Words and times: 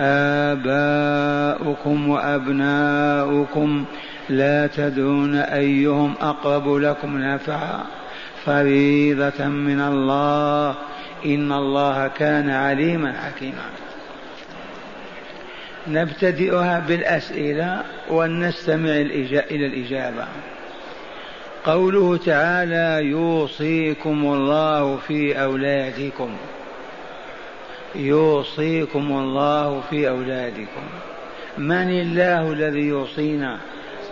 آباؤكم 0.00 2.08
وأبناؤكم 2.08 3.84
لا 4.28 4.66
تدرون 4.66 5.34
أيهم 5.34 6.14
أقرب 6.20 6.74
لكم 6.74 7.18
نفعا. 7.18 7.80
فريضة 8.44 9.44
من 9.44 9.80
الله. 9.80 10.74
إن 11.26 11.52
الله 11.52 12.08
كان 12.08 12.50
عليما 12.50 13.12
حكيما. 13.12 13.64
نبتدئها 15.88 16.84
بالأسئلة 16.88 17.82
ونستمع 18.10 18.90
إلى 18.90 19.66
الإجابة. 19.66 20.24
قوله 21.64 22.16
تعالى 22.16 23.06
يوصيكم 23.06 24.24
الله 24.24 24.96
في 24.96 25.42
أولادكم. 25.42 26.30
يوصيكم 27.94 29.12
الله 29.12 29.80
في 29.90 30.08
أولادكم. 30.08 30.82
من 31.58 31.90
الله 31.90 32.52
الذي 32.52 32.80
يوصينا؟ 32.80 33.58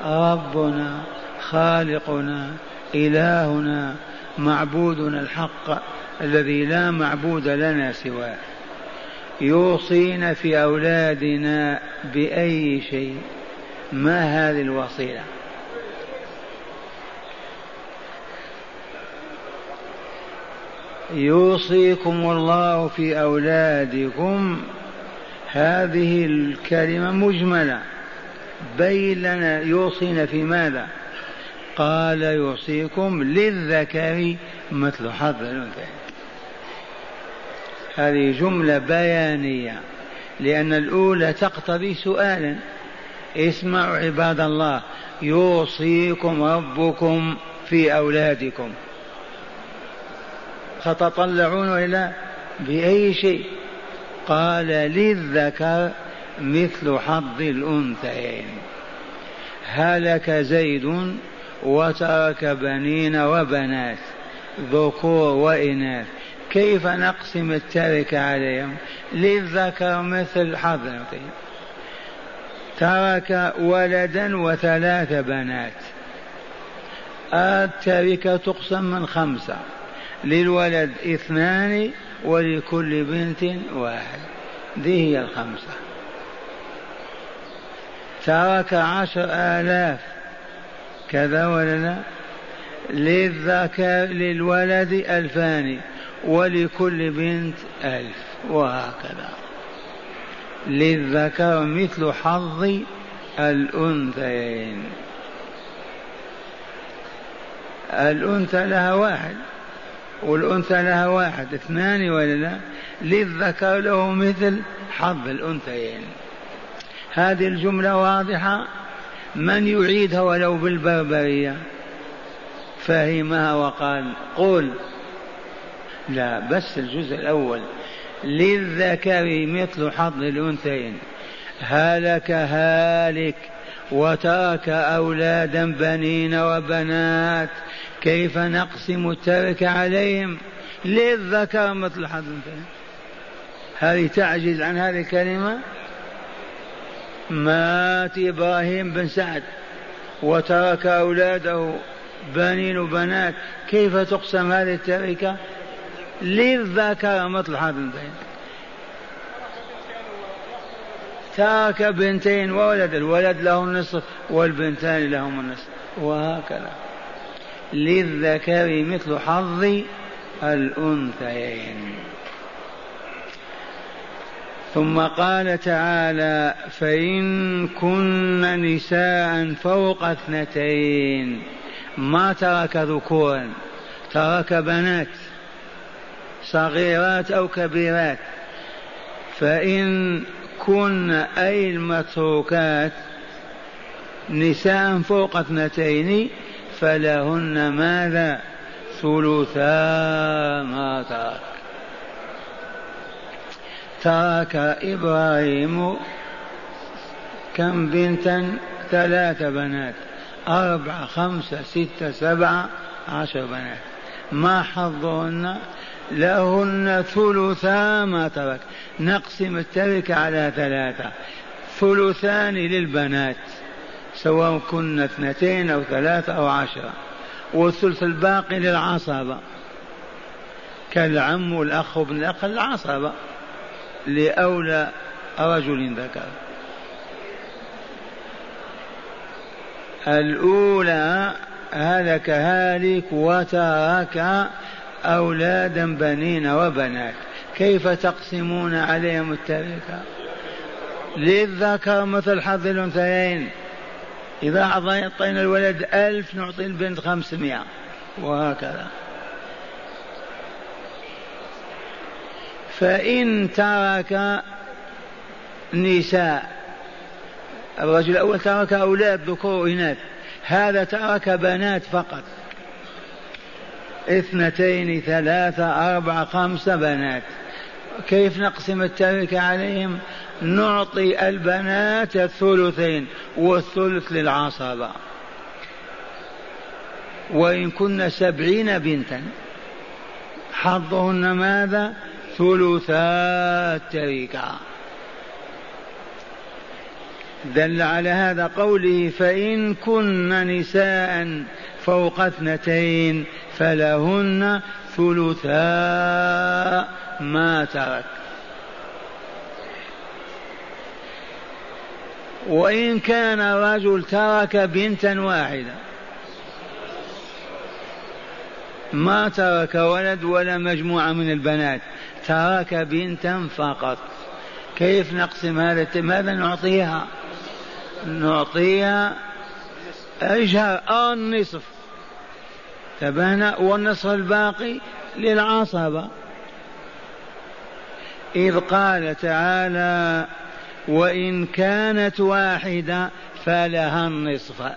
ربنا 0.05 1.01
خالقنا 1.41 2.51
إلهنا 2.95 3.97
معبودنا 4.39 5.21
الحق 5.21 5.83
الذي 6.21 6.65
لا 6.65 6.91
معبود 6.91 7.49
لنا 7.49 7.93
سواه. 7.93 8.37
يوصينا 9.41 10.35
في 10.35 10.63
أولادنا 10.63 11.81
بأي 12.15 12.81
شيء؟ 12.81 13.17
ما 13.93 14.21
هذه 14.21 14.61
الوصية؟ 14.61 15.21
يوصيكم 21.15 22.31
الله 22.31 22.89
في 22.89 23.21
أولادكم. 23.21 24.61
هذه 25.53 26.25
الكلمة 26.25 27.11
مجملة. 27.11 27.81
بين 28.79 29.19
لنا 29.19 29.61
يوصينا 29.61 30.27
في 30.27 30.43
ماذا؟ 30.43 30.87
قال 31.77 32.23
يوصيكم 32.23 33.23
للذكر 33.23 34.37
مثل 34.73 35.11
حظ 35.11 35.43
الأنثيين 35.43 35.87
هذه 37.97 38.39
جملة 38.41 38.79
بيانية 38.79 39.81
لأن 40.41 40.73
الأولى 40.73 41.33
تقتضي 41.33 41.95
سؤالا. 41.95 42.57
اسمعوا 43.37 43.97
عباد 43.97 44.41
الله 44.41 44.83
يوصيكم 45.23 46.43
ربكم 46.43 47.37
في 47.69 47.97
أولادكم. 47.97 48.71
تتطلعون 50.85 51.69
إلى 51.69 52.13
بأي 52.61 53.15
شيء. 53.15 53.47
قال 54.27 54.67
للذكر 54.67 55.91
مثل 56.41 56.99
حظ 56.99 57.41
الأنثيين. 57.41 58.45
هلك 59.67 60.31
زيد 60.31 61.17
وترك 61.63 62.45
بنين 62.45 63.17
وبنات 63.17 63.99
ذكور 64.73 65.35
وإناث. 65.35 66.07
كيف 66.51 66.87
نقسم 66.87 67.53
التركة 67.53 68.21
عليهم؟ 68.21 68.77
للذكر 69.13 70.03
مثل 70.03 70.57
حظ 70.57 70.87
الأنثيين. 70.87 71.31
ترك 72.79 73.55
ولدا 73.61 74.37
وثلاث 74.43 75.13
بنات. 75.13 75.73
التركة 77.35 78.37
تقسم 78.37 78.85
من 78.85 79.07
خمسة. 79.07 79.57
للولد 80.25 80.91
اثنان 81.07 81.91
ولكل 82.25 83.05
بنت 83.05 83.57
واحد. 83.75 84.19
دي 84.77 85.17
هي 85.17 85.21
الخمسة. 85.21 85.73
ترك 88.27 88.75
عشر 88.75 89.25
آلاف. 89.31 90.01
كذا 91.11 91.47
ولا 91.47 91.77
لا؟ 91.77 91.97
للذكر 92.91 94.13
للولد 94.13 94.93
ألفان 94.93 95.81
ولكل 96.25 97.11
بنت 97.11 97.57
ألف. 97.85 98.25
وهكذا. 98.51 99.31
للذكر 100.67 101.65
مثل 101.65 102.13
حظ 102.13 102.71
الأنثيين. 103.39 104.85
الأنثى 107.93 108.67
لها 108.67 108.95
واحد. 108.95 109.37
والأنثى 110.23 110.83
لها 110.83 111.07
واحد 111.07 111.55
اثنان 111.55 112.11
ولا 112.11 112.35
لا؟ 112.35 112.57
للذكر 113.03 113.79
له 113.79 114.11
مثل 114.11 114.63
حظ 114.91 115.29
الأنثيين. 115.29 116.01
هذه 117.15 117.49
الجملة 117.49 117.97
واضحة؟ 117.97 118.67
من 119.37 119.67
يعيدها 119.67 120.21
ولو 120.21 120.57
بالبربرية؟ 120.57 121.57
فهمها 122.79 123.55
وقال 123.55 124.13
قل. 124.37 124.73
لا 126.09 126.41
بس 126.41 126.79
الجزء 126.79 127.15
الأول. 127.15 127.61
للذكر 128.25 129.47
مثل 129.47 129.91
حظ 129.91 130.23
الأنثيين. 130.23 130.99
هلك 131.61 132.31
هالك 132.31 133.37
وترك 133.91 134.69
أولادا 134.69 135.73
بنين 135.73 136.35
وبنات 136.35 137.49
كيف 138.01 138.39
نقسم 138.39 139.11
الترك 139.11 139.63
عليهم؟ 139.63 140.39
للذكر 140.85 141.75
مثل 141.75 142.07
حظ 142.07 142.25
هذه 143.79 144.07
تعجز 144.07 144.61
عن 144.61 144.79
هذه 144.79 145.01
الكلمة؟ 145.01 145.59
مات 147.31 148.19
إبراهيم 148.19 148.93
بن 148.93 149.09
سعد 149.09 149.43
وترك 150.23 150.87
أولاده 150.87 151.75
بنين 152.35 152.79
وبنات 152.79 153.35
كيف 153.71 153.97
تقسم 153.97 154.53
هذه 154.53 154.75
التركة؟ 154.75 155.37
للذكر 156.23 157.29
مثل 157.29 157.57
حظ 157.57 157.69
الأنثيين 157.77 158.28
ترك 161.39 161.83
بنتين 161.83 162.51
وولد 162.51 162.95
الولد 162.95 163.41
له 163.41 163.65
النصف 163.65 164.03
والبنتان 164.31 165.11
لهم 165.11 165.41
النصف 165.41 165.69
وهكذا. 165.97 166.71
للذكر 167.73 168.85
مثل 168.85 169.19
حظ 169.19 169.83
الأنثيين. 170.43 171.95
ثم 174.75 175.01
قال 175.01 175.61
تعالى 175.61 176.55
فإن 176.71 177.69
كن 177.69 178.41
نساء 178.63 179.55
فوق 179.55 180.05
اثنتين. 180.05 181.43
ما 181.99 182.33
ترك 182.33 182.77
ذكورا 182.77 183.49
ترك 184.13 184.55
بنات 184.55 185.09
صغيرات 186.45 187.31
أو 187.31 187.49
كبيرات. 187.49 188.19
فإن 189.39 190.23
كن 190.69 191.11
أي 191.11 191.71
المتروكات 191.71 192.93
نساء 194.31 194.99
فوق 194.99 195.37
اثنتين 195.37 196.31
فلهن 196.81 197.69
ماذا؟ 197.69 198.41
ثلثا 199.03 200.63
ما 200.63 201.05
ترك. 201.09 201.41
ترك 204.03 204.57
إبراهيم 204.83 205.97
كم 207.55 207.87
بنتا؟ 207.87 208.57
ثلاث 208.91 209.43
بنات. 209.43 209.95
أربعة 210.49 211.07
خمسة 211.07 211.63
ستة 211.63 212.11
سبعة 212.11 212.69
عشر 213.09 213.47
بنات. 213.47 213.79
ما 214.33 214.63
حظهن؟ 214.63 215.57
لهن 216.11 217.05
ثلثا 217.15 218.05
ما 218.05 218.29
ترك. 218.29 218.61
نقسم 219.01 219.59
التركة 219.59 220.15
على 220.15 220.53
ثلاثة. 220.57 221.11
ثلثان 221.81 222.55
للبنات. 222.55 223.37
سواء 224.15 224.59
كن 224.71 225.01
اثنتين 225.01 225.71
أو 225.71 225.83
ثلاثة 225.83 226.33
أو 226.33 226.47
عشرة. 226.47 226.93
والثلث 227.55 228.03
الباقي 228.03 228.59
للعصبة. 228.59 229.39
كالعم 230.91 231.53
والأخ 231.53 231.97
وابن 231.97 232.17
الأخ 232.17 232.45
العصبة 232.45 233.13
لأولى 234.07 234.89
رجل 235.39 235.95
ذكر. 235.95 236.29
الأولى 240.09 241.35
هلك 241.73 242.31
هالك 242.31 243.05
وترك 243.13 244.47
أولادا 245.05 245.97
بنين 245.97 246.47
وبنات. 246.47 247.15
كيف 247.57 247.89
تقسمون 247.89 248.75
عليهم 248.75 249.33
التركة 249.33 250.03
للذكر 251.17 252.05
مثل 252.05 252.41
حظ 252.41 252.67
الأنثيين. 252.67 253.51
إذا 254.43 254.63
أعطينا 254.63 255.41
الولد 255.41 255.89
ألف 255.95 256.35
نعطي 256.35 256.67
البنت 256.67 257.01
خمسمائة. 257.01 257.65
وهكذا. 258.23 258.87
فإن 262.79 263.49
ترك 263.57 264.43
نساء 265.75 266.59
الرجل 267.81 268.11
الأول 268.11 268.41
ترك 268.41 268.73
أولاد 268.73 269.31
ذكور 269.31 269.63
وإناث. 269.63 269.97
هذا 270.47 270.85
ترك 270.85 271.29
بنات 271.29 271.83
فقط. 271.83 272.23
اثنتين 274.09 275.01
ثلاثة 275.01 275.97
أربعة 275.97 276.25
خمسة 276.25 276.77
بنات. 276.77 277.23
كيف 278.09 278.39
نقسم 278.39 278.83
التركة 278.83 279.41
عليهم؟ 279.41 279.99
نعطي 280.43 281.29
البنات 281.29 282.17
الثلثين 282.17 283.07
والثلث 283.37 284.13
للعصبة. 284.13 284.91
وإن 287.31 287.71
كن 287.71 288.09
سبعين 288.09 288.79
بنتا 288.79 289.23
حظهن 290.53 291.31
ماذا؟ 291.31 291.95
ثلثا 292.39 293.77
التركة 293.77 294.59
دل 297.45 297.83
على 297.83 298.09
هذا 298.09 298.47
قوله 298.47 299.11
فإن 299.19 299.75
كن 299.75 300.59
نساء 300.59 301.43
فوق 301.89 302.21
اثنتين 302.21 303.25
فلهن 303.59 304.61
ثلثا 304.97 306.89
ما 307.21 307.65
ترك. 307.65 308.05
وإن 312.49 313.01
كان 313.01 313.41
رجل 313.41 314.03
ترك 314.03 314.57
بنتا 314.57 315.21
واحدة 315.21 315.75
ما 318.93 319.29
ترك 319.29 319.75
ولد 319.75 320.25
ولا 320.25 320.59
مجموعة 320.59 321.13
من 321.13 321.31
البنات 321.31 321.81
ترك 322.27 322.75
بنتا 322.75 323.49
فقط. 323.57 323.99
كيف 324.77 325.13
نقسم 325.13 325.61
هذا 325.61 326.01
ماذا 326.01 326.35
نعطيها؟ 326.35 327.07
نعطيها 328.07 329.17
أجهر 330.23 330.83
النصف 331.13 331.78
تبانا 333.01 333.57
والنصف 333.57 334.07
الباقي 334.07 334.81
للعصبة. 335.17 336.09
إذ 338.37 338.61
قال 338.61 339.15
تعالى 339.15 340.27
وإن 340.89 341.47
كانت 341.47 342.21
واحدة 342.21 343.11
فلها 343.45 344.07
النصف. 344.07 344.73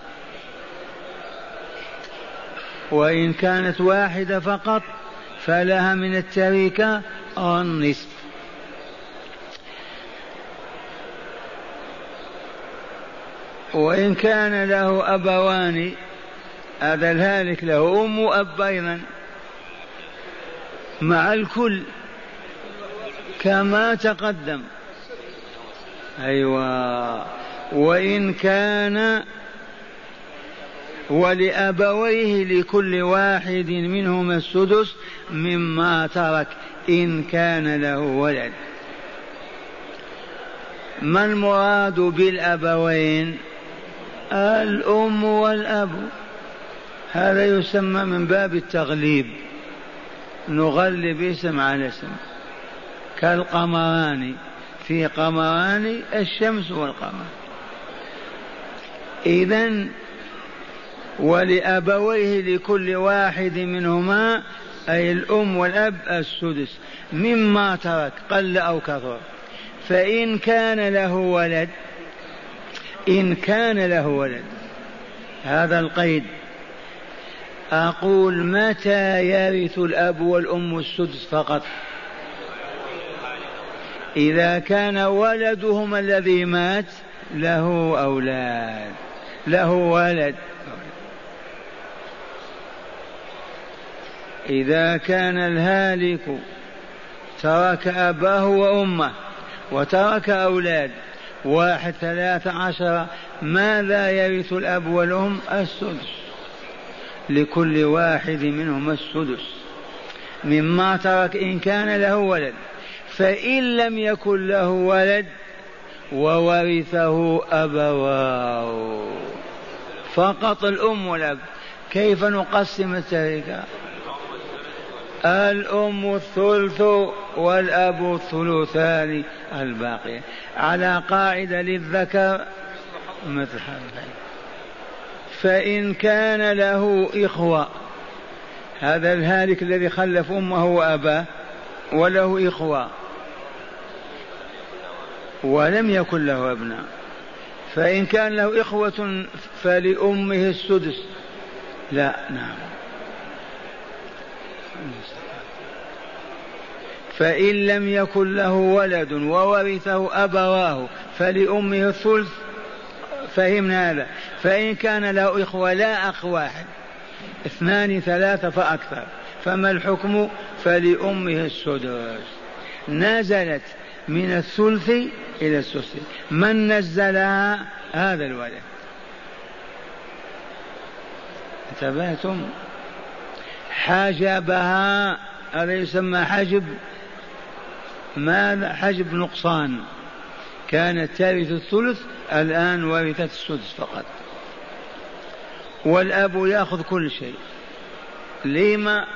وإن 2.90 3.32
كانت 3.32 3.80
واحدة 3.80 4.40
فقط 4.40 4.82
فلها 5.44 5.94
من 5.94 6.16
التركة 6.16 7.02
النصف. 7.38 8.08
وإن 13.74 14.14
كان 14.14 14.64
له 14.64 15.14
أبوان 15.14 15.92
هذا 16.82 17.12
الهالك 17.12 17.64
له 17.64 18.04
أم 18.04 18.18
وأب 18.18 18.60
أيضا. 18.60 19.00
مع 21.00 21.32
الكل. 21.32 21.82
كما 23.40 23.94
تقدم. 23.94 24.60
أيوة. 26.24 27.26
وإن 27.72 28.34
كان 28.34 29.22
ولأبويه 31.10 32.44
لكل 32.44 33.02
واحد 33.02 33.68
منهما 33.68 34.36
السدس 34.36 34.94
مما 35.30 36.06
ترك. 36.06 36.48
إن 36.88 37.22
كان 37.22 37.82
له 37.82 37.98
ولد. 37.98 38.52
ما 41.02 41.24
المراد 41.24 42.00
بالأبوين؟ 42.00 43.38
الأم 44.32 45.24
والأب. 45.24 46.21
هذا 47.12 47.46
يسمى 47.46 48.04
من 48.04 48.26
باب 48.26 48.54
التغليب. 48.54 49.26
نغلب 50.48 51.22
اسم 51.22 51.60
على 51.60 51.88
اسم. 51.88 52.08
كالقمران. 53.18 54.34
في 54.88 55.06
قمران 55.06 56.00
الشمس 56.14 56.70
والقمر. 56.70 57.24
إذا 59.26 59.86
ولأبويه 61.18 62.56
لكل 62.56 62.96
واحد 62.96 63.58
منهما 63.58 64.42
أي 64.88 65.12
الأم 65.12 65.56
والأب 65.56 65.94
السدس. 66.10 66.78
مما 67.12 67.76
ترك 67.76 68.12
قل 68.30 68.58
أو 68.58 68.80
كثر. 68.80 69.18
فإن 69.88 70.38
كان 70.38 70.88
له 70.88 71.14
ولد 71.14 71.68
إن 73.08 73.34
كان 73.34 73.78
له 73.78 74.08
ولد. 74.08 74.44
هذا 75.44 75.80
القيد. 75.80 76.24
أقول 77.72 78.46
متى 78.46 79.26
يرث 79.26 79.78
الأب 79.78 80.20
والأم 80.20 80.78
السدس 80.78 81.26
فقط؟ 81.30 81.62
إذا 84.16 84.58
كان 84.58 84.98
ولدهما 84.98 85.98
الذي 85.98 86.44
مات 86.44 86.84
له 87.34 87.94
أولاد 88.02 88.92
له 89.46 89.72
ولد. 89.72 90.34
إذا 94.48 94.96
كان 94.96 95.38
الهالك 95.38 96.38
ترك 97.42 97.88
أباه 97.88 98.46
وأمه 98.46 99.10
وترك 99.72 100.30
أولاد 100.30 100.90
واحد 101.44 101.94
ثلاثة 102.00 102.50
عشر 102.50 103.06
ماذا 103.42 104.10
يرث 104.10 104.52
الأب 104.52 104.86
والأم 104.86 105.38
السدس؟ 105.52 106.21
لكل 107.30 107.84
واحد 107.84 108.42
منهما 108.42 108.92
السدس. 108.92 109.62
مما 110.44 110.96
ترك 110.96 111.36
إن 111.36 111.58
كان 111.58 112.00
له 112.00 112.16
ولد 112.16 112.54
فإن 113.08 113.76
لم 113.76 113.98
يكن 113.98 114.48
له 114.48 114.68
ولد 114.68 115.26
وورثه 116.12 117.40
أبواه. 117.52 119.06
فقط 120.14 120.64
الأم 120.64 121.06
والأب 121.06 121.38
كيف 121.90 122.24
نقسم 122.24 122.94
التركة؟ 122.94 123.62
الأم 125.24 126.14
الثلث 126.14 126.80
والأب 127.36 128.14
الثلثان 128.14 129.24
الباقي 129.52 130.20
على 130.56 131.02
قاعدة 131.10 131.62
للذكر 131.62 132.44
مثل 133.28 133.58
هذا. 133.58 134.21
فإن 135.42 135.94
كان 135.94 136.52
له 136.52 137.10
إخوة 137.14 137.68
هذا 138.80 139.12
الهالك 139.12 139.62
الذي 139.62 139.88
خلف 139.88 140.32
أمه 140.32 140.66
وأباه 140.66 141.24
وله 141.92 142.48
إخوة 142.48 142.90
ولم 145.44 145.90
يكن 145.90 146.26
له 146.26 146.52
أبناء. 146.52 146.84
فإن 147.74 148.06
كان 148.06 148.36
له 148.36 148.60
إخوة 148.60 149.24
فلأمه 149.62 150.48
السدس. 150.48 151.02
لا 151.92 152.16
نعم. 152.30 152.54
فإن 157.18 157.66
لم 157.66 157.88
يكن 157.88 158.34
له 158.34 158.52
ولد 158.52 159.12
وورثه 159.12 160.24
أبواه 160.24 160.88
فلأمه 161.18 161.88
الثلث 161.88 162.41
فهمنا 163.36 163.90
هذا. 163.90 164.06
فإن 164.42 164.74
كان 164.74 165.10
له 165.10 165.42
إخوة 165.42 165.72
لا 165.72 166.08
أخ 166.08 166.24
واحد. 166.24 166.64
اثنان 167.46 168.00
ثلاثة 168.00 168.50
فأكثر. 168.50 169.06
فما 169.44 169.70
الحكم؟ 169.70 170.28
فلأمه 170.64 171.44
السدس. 171.44 172.24
نزلت 172.88 173.62
من 174.08 174.30
الثلث 174.30 174.88
إلى 175.42 175.58
السدس. 175.58 175.96
من 176.30 176.72
نزلها؟ 176.72 177.66
هذا 177.92 178.26
الولد. 178.26 178.52
انتبهتم؟ 181.72 182.48
حجبها 183.70 185.18
هذا 185.52 185.74
يسمى 185.74 186.24
حجب. 186.24 186.64
ماذا؟ 188.16 188.72
حجب 188.72 189.14
نقصان. 189.14 189.80
كانت 190.72 191.10
ترث 191.18 191.50
الثلث 191.50 192.00
الآن 192.32 192.84
ورثت 192.84 193.20
السدس 193.20 193.72
فقط. 193.78 194.04
والأب 195.84 196.46
يأخذ 196.46 196.82
كل 196.82 197.10
شيء. 197.10 197.34
لما؟ 198.44 199.06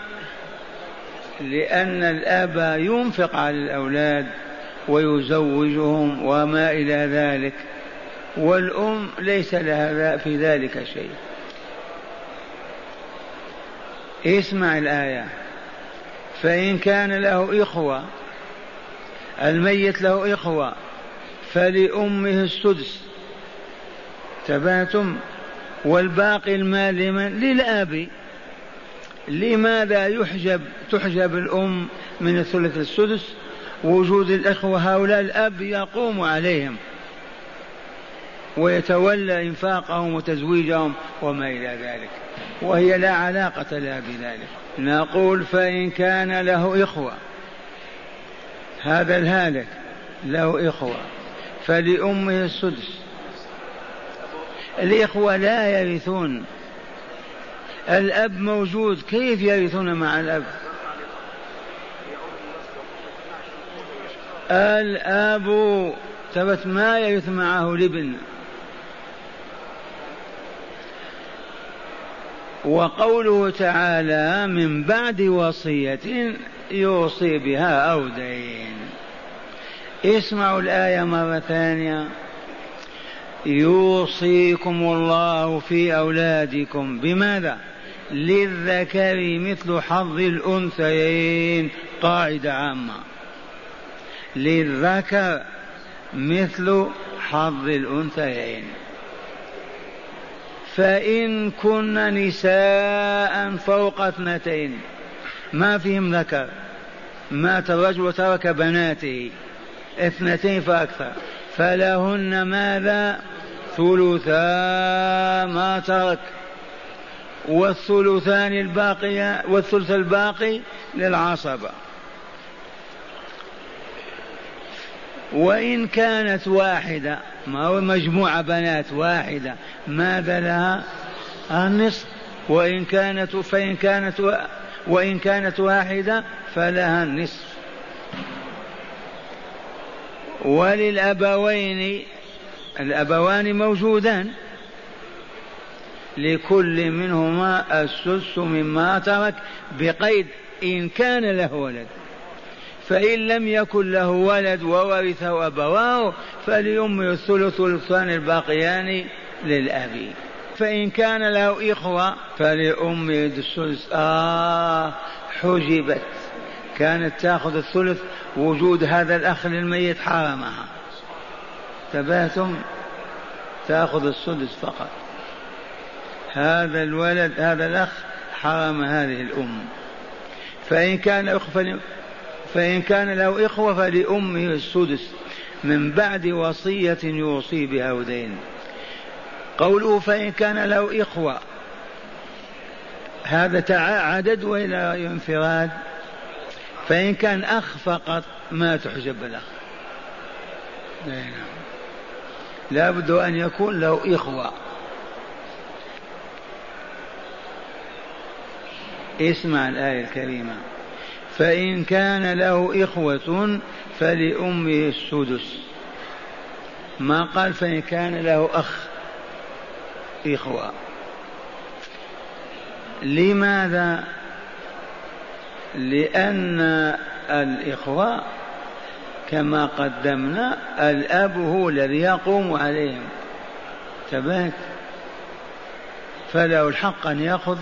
لأن 1.41 2.03
الأب 2.03 2.81
ينفق 2.81 3.37
على 3.37 3.57
الأولاد 3.57 4.27
ويزوجهم 4.89 6.27
وما 6.27 6.71
إلى 6.71 6.95
ذلك. 6.95 7.55
والأم 8.37 9.09
ليس 9.19 9.55
لها 9.55 10.17
في 10.17 10.37
ذلك 10.37 10.85
شيء. 10.85 11.11
اسمع 14.27 14.79
الآية. 14.79 15.27
فإن 16.43 16.79
كان 16.79 17.13
له 17.13 17.63
إخوة 17.63 18.05
الميت 19.43 20.03
له 20.03 20.35
إخوة 20.35 20.75
فلأمه 21.57 22.43
السدس. 22.43 23.01
تباتم 24.47 25.17
والباقي 25.85 26.55
المال 26.55 26.95
لمن؟ 26.95 27.41
للأب. 27.41 28.09
لماذا 29.29 30.07
يحجب 30.07 30.61
تحجب 30.91 31.37
الأم 31.37 31.89
من 32.21 32.39
الثلث 32.39 32.79
السدس؟ 32.79 33.35
وجود 33.85 34.31
الإخوة 34.31 34.79
هؤلاء 34.79 35.21
الأب 35.21 35.61
يقوم 35.61 36.21
عليهم. 36.21 36.77
ويتولى 38.57 39.43
إنفاقهم 39.43 40.15
وتزويجهم 40.15 40.93
وما 41.23 41.47
إلى 41.47 41.79
ذلك. 41.83 42.11
وهي 42.63 42.99
لا 42.99 43.11
علاقة 43.11 43.79
لها 43.79 44.01
بذلك. 44.01 44.49
نقول 44.79 45.45
فإن 45.45 45.91
كان 45.91 46.41
له 46.41 46.85
إخوة. 46.85 47.13
هذا 48.83 49.19
الهالك 49.19 49.67
له 50.27 50.69
إخوة. 50.69 51.16
فلأمه 51.67 52.45
السدس. 52.45 52.99
الإخوة 54.79 55.37
لا 55.37 55.81
يرثون. 55.81 56.45
الأب 57.89 58.41
موجود 58.41 59.03
كيف 59.03 59.43
يرثون 59.43 59.95
مع 59.95 60.21
الأب؟ 60.21 60.45
الأب 64.51 65.47
ثبت 66.35 66.67
ما 66.67 66.99
يرث 66.99 67.29
معه 67.29 67.75
الابن. 67.75 68.13
وقوله 72.65 73.51
تعالى 73.51 74.47
من 74.47 74.83
بعد 74.83 75.21
وصية 75.21 76.35
يوصي 76.71 77.39
بها 77.39 77.93
أو 77.93 78.09
دين. 78.09 78.76
اسمعوا 80.07 80.61
الآية 80.61 81.05
مرة 81.05 81.39
ثانية. 81.39 82.09
يوصيكم 83.47 84.83
الله 84.83 85.59
في 85.59 85.97
أولادكم. 85.97 86.99
بماذا؟ 86.99 87.59
للذكر 88.11 89.39
مثل 89.39 89.81
حظ 89.81 90.21
الأنثيين. 90.21 91.71
قاعدة 92.03 92.55
عامة. 92.55 92.95
للذكر 94.37 95.43
مثل 96.15 96.87
حظ 97.21 97.69
الأنثيين. 97.69 98.65
فإن 100.75 101.51
كن 101.51 102.15
نساء 102.15 103.57
فوق 103.57 104.01
اثنتين. 104.01 104.79
ما 105.53 105.79
فيهم 105.79 106.15
ذكر. 106.15 106.49
مات 107.31 107.71
الرجل 107.71 108.01
وترك 108.01 108.47
بناته. 108.47 109.31
اثنتين 109.99 110.61
فأكثر. 110.61 111.13
فلهن 111.57 112.43
ماذا؟ 112.43 113.21
ثلثا 113.77 115.45
ما 115.45 115.83
ترك. 115.87 116.19
والثلثان 117.49 118.53
الباقية 118.53 119.43
والثلث 119.49 119.91
الباقي 119.91 120.61
للعصبة. 120.95 121.71
وإن 125.33 125.87
كانت 125.87 126.49
واحدة 126.49 127.19
ما 127.47 127.67
هو 127.67 127.81
مجموعة 127.81 128.43
بنات 128.43 128.93
واحدة 128.93 129.55
ماذا 129.87 130.41
لها؟ 130.41 130.83
النصف. 131.51 132.05
وإن 132.49 132.85
كانت 132.85 133.37
فإن 133.37 133.77
كانت 133.77 134.15
وإن 134.87 135.19
كانت 135.19 135.61
واحدة 135.61 136.25
فلها 136.55 137.03
النصف. 137.03 137.56
وللأبوين 140.47 142.03
الأبوان 142.81 143.59
موجودان. 143.59 144.31
لكل 146.17 146.91
منهما 146.91 147.83
السدس 147.83 148.39
مما 148.39 148.99
ترك 148.99 149.35
بقيد 149.81 150.27
إن 150.63 150.89
كان 150.89 151.37
له 151.37 151.55
ولد. 151.55 151.87
فإن 152.89 153.27
لم 153.27 153.49
يكن 153.49 153.93
له 153.93 154.11
ولد 154.11 154.63
وورثه 154.63 155.47
أبواه 155.47 156.15
فليمه 156.47 157.13
الثلث 157.13 157.61
والثاني 157.61 158.15
الباقيان 158.15 159.05
للأب. 159.45 160.13
فإن 160.57 160.91
كان 160.91 161.33
له 161.33 161.73
إخوة 161.73 162.15
فلأمه 162.39 163.15
الثلث 163.15 163.87
آه 163.93 164.95
حجبت. 165.41 166.26
كانت 166.79 167.21
تأخذ 167.21 167.57
الثلث 167.57 167.99
وجود 168.37 168.85
هذا 168.85 169.17
الأخ 169.17 169.47
للميت 169.47 169.99
حرمها. 169.99 170.65
تباتم 171.93 172.57
تأخذ 173.69 174.07
السدس 174.07 174.55
فقط. 174.63 174.91
هذا 176.33 176.83
الولد 176.83 177.41
هذا 177.41 177.67
الأخ 177.67 177.89
حرم 178.33 178.85
هذه 178.85 179.21
الأم. 179.21 179.65
فإن 180.69 180.99
كان 180.99 181.39
فإن 182.55 182.83
كان 182.83 183.13
له 183.13 183.47
إخوة 183.47 183.75
فلأمه 183.75 184.45
السدس 184.45 185.11
من 185.65 185.93
بعد 185.93 186.27
وصية 186.27 186.99
يوصي 187.05 187.67
بها 187.67 187.93
ودين. 187.93 188.37
قوله 189.59 189.99
فإن 189.99 190.33
كان 190.33 190.65
له 190.65 191.03
إخوة 191.03 191.41
هذا 193.25 193.79
عدد 194.01 194.45
وإلى 194.45 195.07
انفراد. 195.07 195.71
فإن 196.89 197.15
كان 197.15 197.45
أخ 197.45 197.77
فقط 197.77 198.25
ما 198.51 198.77
تحجب 198.77 199.25
الأخ. 199.25 199.43
نعم 201.07 201.33
لا 202.71 202.91
بد 202.91 203.11
أن 203.11 203.37
يكون 203.37 203.81
له 203.81 204.15
إخوة. 204.15 204.53
اسمع 209.21 209.69
الآية 209.69 210.05
الكريمة. 210.05 210.55
فإن 211.39 211.85
كان 211.85 212.33
له 212.33 212.85
إخوة 212.85 213.61
فلأمه 213.99 214.71
السدس. 214.89 215.59
ما 217.01 217.25
قال 217.25 217.55
فإن 217.55 217.81
كان 217.81 218.15
له 218.15 218.51
أخ 218.53 218.87
إخوة؟ 220.27 220.73
لماذا 223.03 224.05
لأن 225.77 226.61
الإخوة 227.31 228.23
كما 229.31 229.67
قدمنا 229.67 230.59
الأب 230.91 231.37
هو 231.37 231.69
الذي 231.69 232.01
يقوم 232.01 232.53
عليهم. 232.55 233.03
تبات 234.11 234.53
فله 236.33 236.69
الحق 236.69 237.07
أن 237.07 237.21
يأخذ 237.21 237.59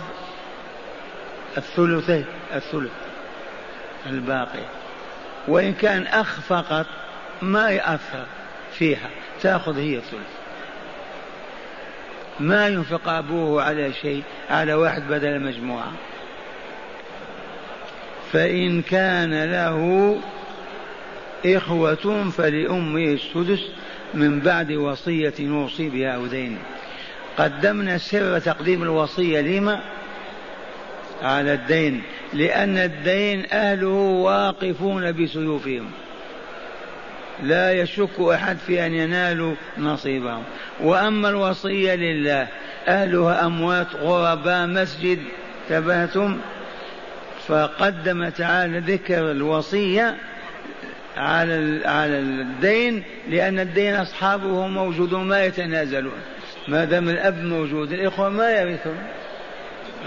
الثلثين 1.56 2.24
الثلث 2.54 2.92
الباقي. 4.06 4.64
وإن 5.48 5.72
كان 5.72 6.06
أخ 6.06 6.40
فقط 6.40 6.86
ما 7.42 7.70
يأثر 7.70 8.24
فيها 8.72 9.10
تأخذ 9.42 9.78
هي 9.78 9.96
الثلث. 9.96 10.34
ما 12.40 12.68
ينفق 12.68 13.08
أبوه 13.08 13.62
على 13.62 13.92
شيء 13.92 14.22
على 14.50 14.74
واحد 14.74 15.08
بدل 15.08 15.40
مجموعة. 15.40 15.92
فإن 18.34 18.82
كان 18.82 19.44
له 19.44 20.16
إخوة 21.46 22.30
فلأمه 22.30 23.04
السدس 23.04 23.60
من 24.14 24.40
بعد 24.40 24.72
وصية 24.72 25.34
يوصي 25.38 25.88
بها 25.88 26.10
أو 26.10 26.26
دين. 26.26 26.58
قدمنا 27.38 27.98
سر 27.98 28.38
تقديم 28.38 28.82
الوصية 28.82 29.40
لما؟ 29.40 29.80
على 31.22 31.54
الدين. 31.54 32.02
لأن 32.32 32.78
الدين 32.78 33.46
أهله 33.52 33.88
واقفون 33.88 35.12
بسيوفهم. 35.12 35.90
لا 37.42 37.72
يشك 37.72 38.20
أحد 38.20 38.56
في 38.56 38.86
أن 38.86 38.94
ينالوا 38.94 39.54
نصيبهم. 39.78 40.42
وأما 40.80 41.28
الوصية 41.28 41.94
لله 41.94 42.48
أهلها 42.88 43.46
أموات 43.46 43.96
غرباء 43.96 44.66
مسجد. 44.66 45.18
تبهتم 45.68 46.38
فقدم 47.48 48.28
تعالى 48.28 48.78
ذكر 48.78 49.30
الوصية 49.30 50.16
على 51.16 51.80
على 51.84 52.18
الدين 52.18 53.04
لأن 53.28 53.60
الدين 53.60 53.94
أصحابه 53.94 54.66
موجودون 54.66 55.24
ما 55.24 55.44
يتنازلون. 55.44 56.20
ما 56.68 56.84
دام 56.84 57.08
الأب 57.08 57.44
موجود 57.44 57.92
الإخوة 57.92 58.28
ما 58.28 58.50
يرثون. 58.50 58.98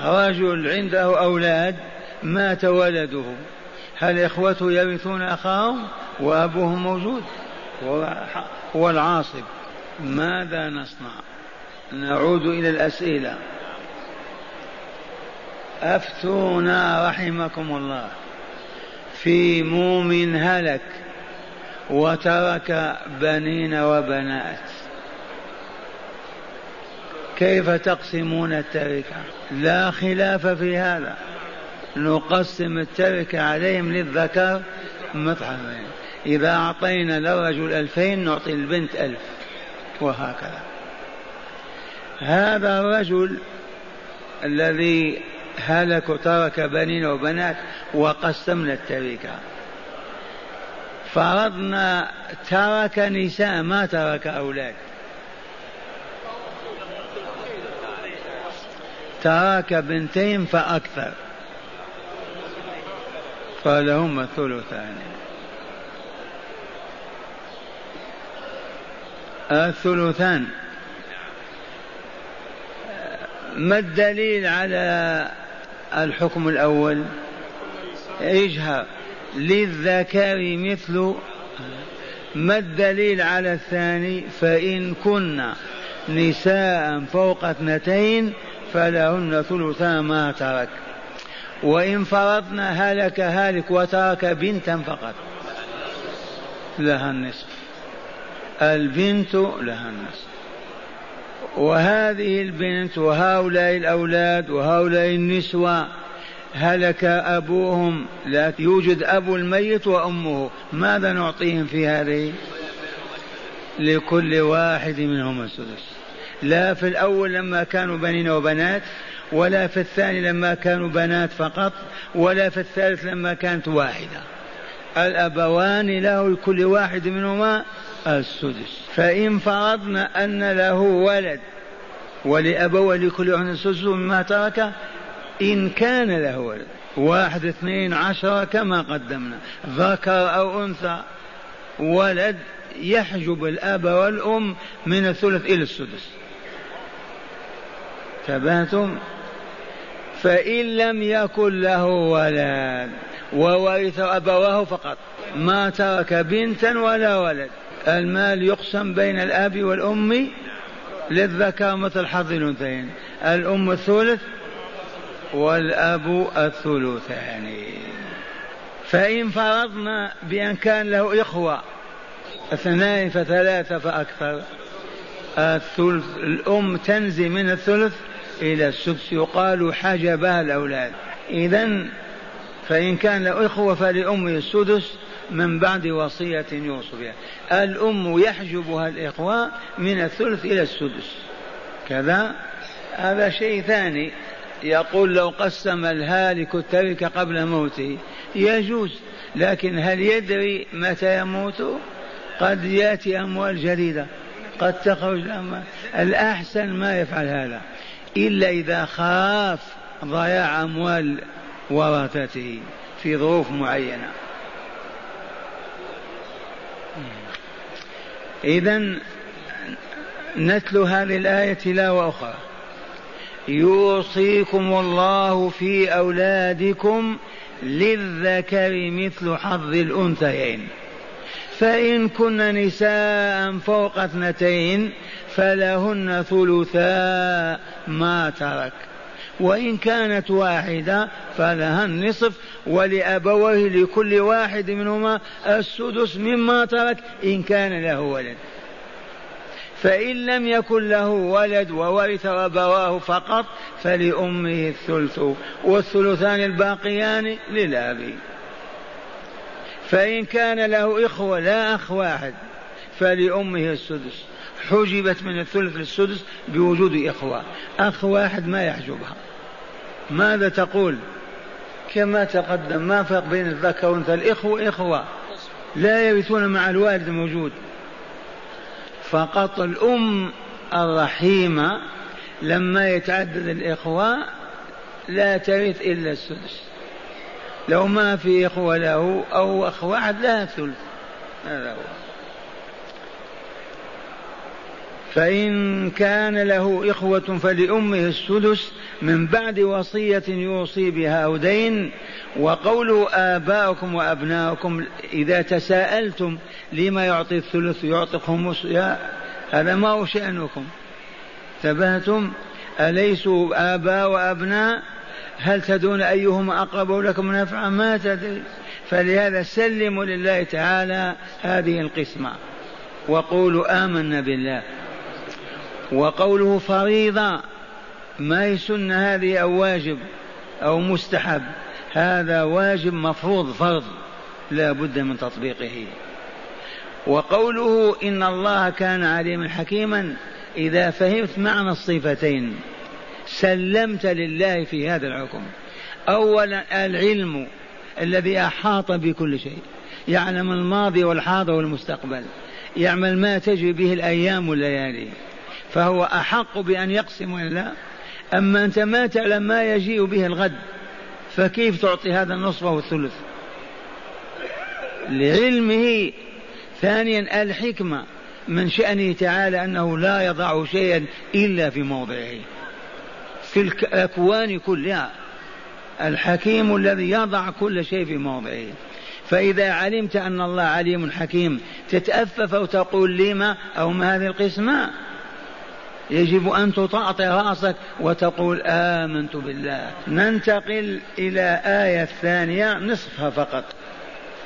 رجل 0.06 0.70
عنده 0.70 1.20
أولاد 1.20 1.75
مات 2.24 2.65
ولده. 2.65 3.24
هل 3.98 4.20
إخوته 4.20 4.72
يرثون 4.72 5.22
أخاهم؟ 5.22 5.88
وأبوهم 6.20 6.84
موجود. 6.84 7.24
هو 8.75 8.89
العاصب 8.89 9.44
ماذا 10.00 10.70
نصنع؟ 10.70 11.10
نعود 11.94 12.46
إلى 12.46 12.70
الأسئلة. 12.70 13.38
أفتونا 15.81 17.10
رحمكم 17.10 17.75
الله. 17.75 18.07
في 19.13 19.63
موم 19.63 20.36
هلك 20.36 20.81
وترك 21.89 22.98
بنين 23.22 23.74
وبنات. 23.74 24.69
كيف 27.38 27.69
تقسمون 27.69 28.53
التركة؟ 28.53 29.15
لا 29.51 29.91
خلاف 29.91 30.48
في 30.48 30.77
هذا. 30.77 31.17
نقسم 31.98 32.77
التركة 32.77 33.41
عليهم 33.41 33.93
للذكر 33.93 34.62
مطعمين 35.13 35.88
إذا 36.25 36.55
أعطينا 36.55 37.19
للرجل 37.19 37.74
ألفين 37.74 38.25
نعطي 38.25 38.51
البنت 38.51 38.96
ألف. 38.96 39.19
وهكذا. 40.01 40.62
هذا 42.19 42.79
الرجل 42.79 43.38
الذي 44.43 45.22
هلك 45.66 46.10
وترك 46.10 46.60
بنين 46.60 47.06
وبنات 47.06 47.56
وقسمنا 47.94 48.74
التركة. 48.74 49.40
فرضنا 51.14 52.12
ترك 52.50 53.00
نساء 53.00 53.62
ما 53.62 53.86
ترك 53.86 54.28
أولاد. 54.28 54.76
ترك 59.24 59.74
بنتين 59.74 60.46
فأكثر. 60.46 61.12
فلهما 63.64 64.24
الثلثان. 64.24 64.96
الثلثان. 69.52 70.48
ما 73.56 73.78
الدليل 73.78 74.46
على 74.46 75.28
الحكم 75.94 76.48
الأول. 76.48 77.03
إجهر 78.22 78.86
للذكر 79.36 80.58
مثل 80.58 81.13
ما 82.36 82.58
الدليل 82.58 83.22
على 83.22 83.53
الثاني؟ 83.53 84.22
فإن 84.22 84.94
كنا 85.03 85.56
نساء 86.10 87.00
فوق 87.00 87.46
اثنتين 87.46 88.34
فلهن 88.73 89.41
ثلثا 89.50 90.02
ما 90.02 90.32
ترك. 90.32 90.69
وإن 91.63 92.04
فرضنا 92.04 92.91
هلك 92.91 93.19
هالك 93.19 93.71
وترك 93.71 94.26
بنتا 94.26 94.78
فقط 94.78 95.15
لها 96.80 97.12
النصف. 97.12 97.45
البنت 98.62 99.36
لها 99.36 99.89
النصف. 99.89 100.37
وهذه 101.58 102.41
البنت 102.41 102.97
وهؤلاء 102.97 103.78
الأولاد 103.78 104.50
وهؤلاء 104.50 105.15
النسوة 105.15 105.88
هلك 106.54 107.04
أبوهم 107.04 108.06
لا 108.26 108.54
يوجد 108.60 109.04
أبو 109.04 109.36
الميت 109.36 109.88
وأمه. 109.88 110.50
ماذا 110.73 111.13
نعطيهم 111.13 111.65
في 111.65 111.88
هذه؟ 111.88 112.34
لكل 113.80 114.36
واحد 114.36 115.00
منهم 115.00 115.41
السدس. 115.41 115.84
لا 116.43 116.73
في 116.73 116.88
الأول 116.88 117.34
لما 117.34 117.63
كانوا 117.63 117.97
بنين 117.97 118.30
وبنات 118.30 118.82
ولا 119.32 119.67
في 119.67 119.80
الثاني 119.80 120.21
لما 120.21 120.54
كانوا 120.54 120.89
بنات 120.89 121.32
فقط 121.32 121.73
ولا 122.15 122.50
في 122.50 122.60
الثالث 122.60 123.06
لما 123.06 123.34
كانت 123.34 123.67
واحدة. 123.67 124.21
الأبوان 124.97 126.00
له 126.00 126.30
لكل 126.30 126.65
واحد 126.65 127.08
منهما 127.08 127.65
السدس. 128.08 128.82
فإن 128.96 129.39
فرضنا 129.39 130.24
أن 130.24 130.52
له 130.52 130.80
ولد 130.80 131.39
ولأبوه 132.26 132.96
لكل 132.96 133.32
واحد 133.32 133.46
السدس 133.46 133.84
مما 133.84 134.22
ترك 134.22 134.72
إن 135.41 135.70
كان 135.70 136.22
له 136.22 136.39
ولد 136.39 136.67
واحد 136.98 137.46
اثنين 137.46 137.93
عشرة 137.93 138.43
كما 138.43 138.82
قدمنا. 138.82 139.38
ذكر 139.70 140.36
أو 140.36 140.65
أنثى 140.65 141.04
ولد 141.80 142.38
يحجب 142.80 143.46
الأب 143.46 143.84
والأم 143.86 144.56
من 144.86 145.08
الثلث 145.08 145.46
إلى 145.46 145.63
السدس. 145.63 146.10
تبهتم؟ 148.28 148.98
فإن 150.22 150.78
لم 150.78 151.04
يكن 151.04 151.62
له 151.62 151.86
ولد 151.86 152.91
وورث 153.34 154.00
أبواه 154.00 154.63
فقط 154.63 154.98
ما 155.36 155.70
ترك 155.70 156.13
بنتا 156.13 156.80
ولا 156.80 157.17
ولد. 157.17 157.50
المال 157.88 158.43
يقسم 158.43 158.93
بين 158.93 159.19
الأب 159.19 159.63
والأم 159.63 160.28
للذكر 161.12 161.76
مثل 161.76 162.08
حظ 162.08 162.32
الأنثيين. 162.32 162.89
الأم 163.23 163.71
الثلث 163.71 164.21
والأب 165.34 166.28
الثلثان. 166.38 167.47
فإن 168.86 169.30
فرضنا 169.30 170.13
بأن 170.23 170.56
كان 170.56 170.91
له 170.91 171.21
إخوة 171.21 171.62
اثنان 172.54 173.10
فثلاثة 173.10 173.78
فأكثر 173.78 174.41
الثلث 175.38 176.17
الأم 176.17 176.78
تنزي 176.78 177.30
من 177.30 177.50
الثلث 177.50 177.95
إلى 178.41 178.67
السدس. 178.67 179.13
يقال 179.13 179.73
حجبها 179.73 180.41
الأولاد. 180.41 180.91
إذا 181.30 181.88
فإن 182.67 182.97
كان 182.97 183.23
له 183.23 183.45
إخوة 183.45 183.76
فلأمه 183.76 184.32
السدس 184.32 184.97
من 185.32 185.60
بعد 185.60 185.88
وصية 185.88 186.46
يوصي 186.52 186.98
بها. 187.00 187.13
الأم 187.63 188.20
يحجبها 188.20 188.88
الإخوة 188.88 189.52
من 189.78 190.02
الثلث 190.02 190.46
إلى 190.46 190.62
السدس. 190.62 191.16
كذا. 191.90 192.36
هذا 192.94 193.30
شيء 193.30 193.62
ثاني. 193.62 194.12
يقول 194.63 195.16
لو 195.16 195.30
قسم 195.30 195.86
الهالك 195.86 196.56
التركة 196.56 197.08
قبل 197.08 197.46
موته. 197.46 197.98
يجوز. 198.36 199.00
لكن 199.36 199.80
هل 199.80 200.02
يدري 200.02 200.68
متى 200.74 201.20
يموت؟ 201.20 201.63
قد 202.40 202.63
يأتي 202.63 203.20
أموال 203.20 203.62
جديدة. 203.62 204.06
قد 204.60 204.74
تخرج 204.74 205.20
الأموال. 205.20 205.63
الأحسن 205.96 206.70
ما 206.70 207.00
يفعل 207.00 207.28
هذا. 207.28 207.62
إلا 208.18 208.50
إذا 208.50 208.86
خاف 208.86 209.60
ضياع 210.06 210.63
أموال 210.63 211.22
ورثته 211.70 212.60
في 213.04 213.18
ظروف 213.18 213.52
معينة. 213.52 214.12
إذا 218.43 218.99
نتلو 220.38 220.83
هذه 220.83 221.17
الآية 221.17 221.53
تلاوة 221.53 222.10
أخرى 222.10 222.33
يوصيكم 223.47 224.73
الله 224.73 225.49
في 225.49 225.89
أولادكم 225.89 227.17
للذكر 227.63 228.91
مثل 228.91 229.38
حظ 229.38 229.73
الأنثيين. 229.73 230.67
فإن 231.60 232.10
كن 232.10 232.38
نساء 232.38 233.57
فوق 233.57 233.99
اثنتين 233.99 234.91
فلهن 235.36 236.25
ثلثا 236.29 237.60
ما 237.88 238.29
ترك. 238.29 238.73
وإن 239.39 239.78
كانت 239.78 240.32
واحدة 240.32 241.10
فلها 241.38 241.86
النصف 241.86 242.34
ولأبويه 242.67 243.69
لكل 243.69 244.19
واحد 244.19 244.71
منهما 244.71 245.19
السدس 245.47 246.17
مما 246.17 246.65
ترك 246.65 246.97
إن 247.23 247.43
كان 247.43 247.84
له 247.84 248.02
ولد. 248.02 248.38
فإن 249.82 250.26
لم 250.26 250.47
يكن 250.47 250.89
له 250.89 251.10
ولد 251.10 251.71
وورث 251.71 252.26
أبواه 252.26 253.00
فقط 253.00 253.45
فلأمه 253.84 254.69
الثلث. 254.69 255.19
والثلثان 255.63 256.43
الباقيان 256.43 257.38
للأب. 257.52 258.13
فإن 259.89 260.26
كان 260.26 260.65
له 260.65 261.06
إخوة 261.06 261.39
لا 261.39 261.76
أخ 261.76 261.91
واحد 261.91 262.34
فلأمه 263.00 263.71
السدس. 263.71 264.23
حجبت 264.69 265.23
من 265.23 265.39
الثلث 265.39 265.75
للسدس 265.75 266.23
بوجود 266.47 267.06
إخوة. 267.06 267.43
أخ 267.80 268.03
واحد 268.03 268.47
ما 268.47 268.65
يحجبها. 268.65 269.15
ماذا 270.10 270.49
تقول؟ 270.49 270.97
كما 271.93 272.23
تقدم 272.23 272.82
ما 272.82 273.03
فرق 273.03 273.23
بين 273.23 273.47
الذكر 273.47 273.88
والأنثى؟ 273.88 274.13
الإخوة 274.13 274.69
إخوة 274.69 275.03
لا 275.75 276.10
يرثون 276.10 276.47
مع 276.47 276.69
الوالد 276.69 277.10
موجود. 277.10 277.51
فقط 279.10 279.60
الأم 279.60 280.32
الرحيمة 280.73 281.82
لما 282.41 282.89
يتعدد 282.89 283.47
الإخوة 283.47 284.17
لا 285.08 285.38
ترث 285.38 285.82
إلا 285.82 286.12
السدس. 286.12 286.62
لو 287.69 287.88
ما 287.88 288.15
في 288.15 288.47
إخوة 288.47 288.77
له 288.77 289.23
أو 289.34 289.67
أخ 289.67 289.84
واحد 289.84 290.21
لا 290.21 290.45
ثلث. 290.45 290.77
هذا 291.45 291.71
هو. 291.71 291.96
فإن 295.17 295.89
كان 295.89 296.38
له 296.38 296.91
إخوة 296.91 297.19
فلأمه 297.19 297.97
السدس 297.99 298.71
من 299.01 299.27
بعد 299.27 299.60
وصية 299.60 300.23
يوصي 300.27 300.91
بها 300.91 301.23
أو 301.23 301.38
دين. 301.38 301.91
وقوله 302.39 303.08
آباؤكم 303.13 303.95
وأبناؤكم 303.95 304.84
إذا 305.13 305.41
تساءلتم 305.41 306.38
لما 306.73 307.06
يعطي 307.06 307.38
الثلث 307.38 307.84
يعطي 307.84 308.13
الخمس 308.13 308.65
يا 308.65 308.97
هذا 309.51 309.75
ما 309.75 309.89
هو 309.89 310.06
شأنكم. 310.06 310.65
ثبتم 311.62 312.32
أليسوا 312.80 313.75
آباء 313.75 314.10
وأبناء؟ 314.10 314.82
هل 315.38 315.62
تدون 315.62 316.01
أيهما 316.01 316.62
أقرب 316.62 316.91
لكم 316.91 317.32
نفعا 317.32 317.69
ما 317.69 317.97
تدري. 317.97 318.41
فلهذا 318.89 319.43
سلموا 319.43 320.06
لله 320.06 320.43
تعالى 320.43 321.15
هذه 321.41 321.82
القسمة. 321.82 322.32
وقولوا 323.08 323.86
آمنا 323.86 324.21
بالله. 324.21 324.63
وقوله 325.91 326.60
فريضة 326.60 327.41
ما 328.19 328.43
هي 328.43 328.58
سنة 328.58 329.13
هذه 329.13 329.38
أو 329.38 329.62
واجب 329.62 329.97
أو 330.62 330.80
مستحب؟ 330.80 331.41
هذا 331.93 332.43
واجب 332.43 332.93
مفروض 332.93 333.52
فرض 333.52 333.84
لا 334.52 334.71
بد 334.71 335.00
من 335.00 335.17
تطبيقه. 335.17 335.86
وقوله 337.08 337.95
إن 338.04 338.23
الله 338.23 338.69
كان 338.69 339.04
عليما 339.04 339.50
حكيما 339.50 340.15
إذا 340.58 340.89
فهمت 340.89 341.39
معنى 341.39 341.69
الصفتين 341.69 342.56
سلمت 343.26 344.06
لله 344.06 344.63
في 344.63 344.89
هذا 344.89 345.08
الحكم. 345.08 345.41
أولا 346.10 346.86
العلم 346.86 347.47
الذي 348.02 348.39
أحاط 348.39 348.91
بكل 348.91 349.39
شيء 349.39 349.58
يعلم 350.08 350.52
الماضي 350.52 351.04
والحاضر 351.04 351.54
والمستقبل 351.54 352.23
يعمل 352.78 353.17
ما 353.17 353.38
تجري 353.38 353.73
به 353.73 353.93
الأيام 353.93 354.50
والليالي. 354.50 355.08
فهو 355.73 356.03
أحق 356.03 356.60
بأن 356.60 356.91
يقسم 356.91 357.34
ولا 357.34 357.71
أما 358.34 358.65
أنت 358.65 358.80
ما 358.80 359.08
تعلم 359.08 359.43
ما 359.43 359.73
يجيء 359.73 360.06
به 360.06 360.25
الغد 360.25 360.56
فكيف 361.36 361.82
تعطي 361.82 362.13
هذا 362.13 362.34
النصف 362.34 362.63
والثلث 362.63 363.13
لعلمه. 365.10 366.12
ثانيا 366.82 367.41
الحكمة 367.41 368.03
من 368.47 368.69
شأنه 368.69 369.13
تعالى 369.13 369.63
أنه 369.63 369.97
لا 369.97 370.21
يضع 370.21 370.65
شيئا 370.65 371.06
إلا 371.36 371.69
في 371.69 371.82
موضعه. 371.82 372.38
في 373.41 373.62
الأكوان 373.62 374.60
كلها. 374.60 375.12
الحكيم 376.01 376.75
الذي 376.75 377.10
يضع 377.10 377.49
كل 377.49 377.86
شيء 377.86 378.06
في 378.06 378.17
موضعه. 378.17 378.67
فإذا 379.30 379.71
علمت 379.71 380.15
أن 380.15 380.41
الله 380.41 380.63
عليم 380.63 381.12
حكيم 381.12 381.62
تتأفف 381.89 382.53
وتقول 382.53 383.17
لما 383.17 383.58
أو 383.77 383.91
ما 383.91 384.15
هذه 384.15 384.25
القسمة؟ 384.25 384.89
يجب 386.10 386.50
أن 386.50 386.74
تطأطئ 386.74 387.28
رأسك 387.28 387.76
وتقول 388.00 388.62
آمنت 388.65 389.36
بالله. 389.36 389.91
ننتقل 390.08 391.00
إلى 391.20 391.62
آية 391.65 392.04
الثانية 392.04 392.74
نصفها 392.74 393.30
فقط 393.30 393.63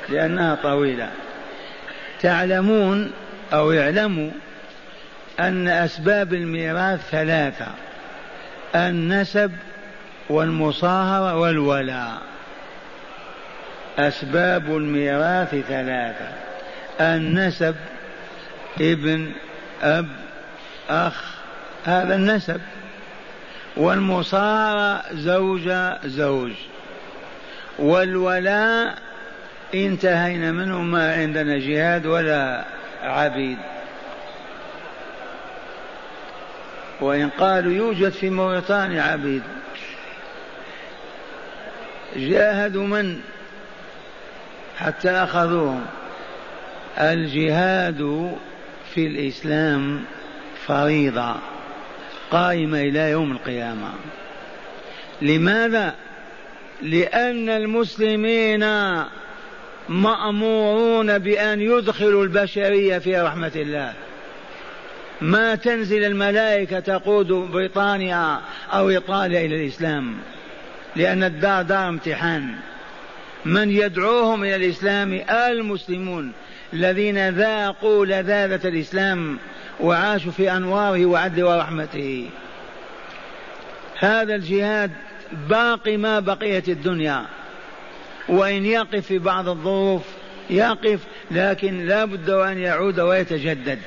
لأنها 0.10 0.56
طويلة. 0.56 1.10
تعلمون 2.22 3.12
أو 3.54 3.72
يعلموا 3.72 4.32
أن 5.40 5.68
أسباب 5.68 6.34
الميراث 6.34 7.10
ثلاثة 7.10 7.68
النسب 8.76 9.52
والمصاهرة 10.30 11.38
والولاء. 11.38 12.22
أسباب 14.00 14.78
الميراث 14.78 15.56
ثلاثة 15.56 16.30
النسب 17.02 17.76
ابن 18.82 19.32
أب 19.82 20.08
أخ 20.90 21.41
هذا 21.86 22.16
النسب. 22.16 22.62
والمصاهرة 23.78 25.04
زوجة 25.14 26.08
زوج. 26.08 26.52
والولاء 27.80 28.98
انتهينا 29.76 30.52
منه 30.52 30.82
ما 30.82 31.14
عندنا 31.14 31.58
جهاد 31.58 32.06
ولا 32.06 32.66
عبيد. 33.04 33.58
وإن 37.02 37.30
قالوا 37.30 37.74
يوجد 37.74 38.10
في 38.10 38.30
موريتانيا 38.30 39.02
عبيد. 39.02 39.44
جاهدوا 42.16 42.88
من؟ 42.88 43.22
حتى 44.80 45.10
أخذوهم. 45.10 45.86
الجهاد 46.98 48.32
في 48.94 49.08
الإسلام 49.08 50.04
فريضة. 50.68 51.36
قائمة 52.32 52.82
إلى 52.82 53.10
يوم 53.12 53.32
القيامة. 53.32 53.90
لماذا؟ 55.22 55.96
لأن 56.82 57.50
المسلمين 57.50 58.66
مأمورون 59.90 61.18
بأن 61.18 61.62
يدخلوا 61.62 62.24
البشرية 62.24 62.98
في 62.98 63.22
رحمة 63.22 63.52
الله. 63.56 63.94
ما 65.22 65.56
تنزل 65.56 66.04
الملائكة 66.04 66.80
تقود 66.80 67.28
بريطانيا 67.28 68.42
أو 68.74 68.90
إيطاليا 68.90 69.46
إلى 69.46 69.56
الإسلام 69.56 70.16
لأن 70.96 71.24
الدار 71.24 71.64
دار 71.64 71.90
امتحان. 71.90 72.56
من 73.46 73.72
يدعوهم 73.72 74.44
إلى 74.44 74.56
الإسلام؟ 74.56 75.22
المسلمون 75.30 76.32
الذين 76.74 77.30
ذاقوا 77.30 78.06
لذاذة 78.06 78.68
الإسلام. 78.68 79.38
وعاشوا 79.82 80.32
في 80.32 80.52
أنواره 80.52 81.06
وعدله 81.06 81.46
ورحمته. 81.46 82.30
هذا 84.00 84.36
الجهاد 84.36 84.92
باقي 85.50 85.98
ما 85.98 86.20
بقيت 86.20 86.70
الدنيا. 86.70 87.26
وإن 88.30 88.66
يقف 88.66 89.06
في 89.06 89.20
بعض 89.20 89.50
الظروف 89.50 90.02
يقف 90.50 91.00
لكن 91.32 91.86
لا 91.86 92.06
بد 92.06 92.30
أن 92.30 92.58
يعود 92.58 93.00
ويتجدد. 93.00 93.80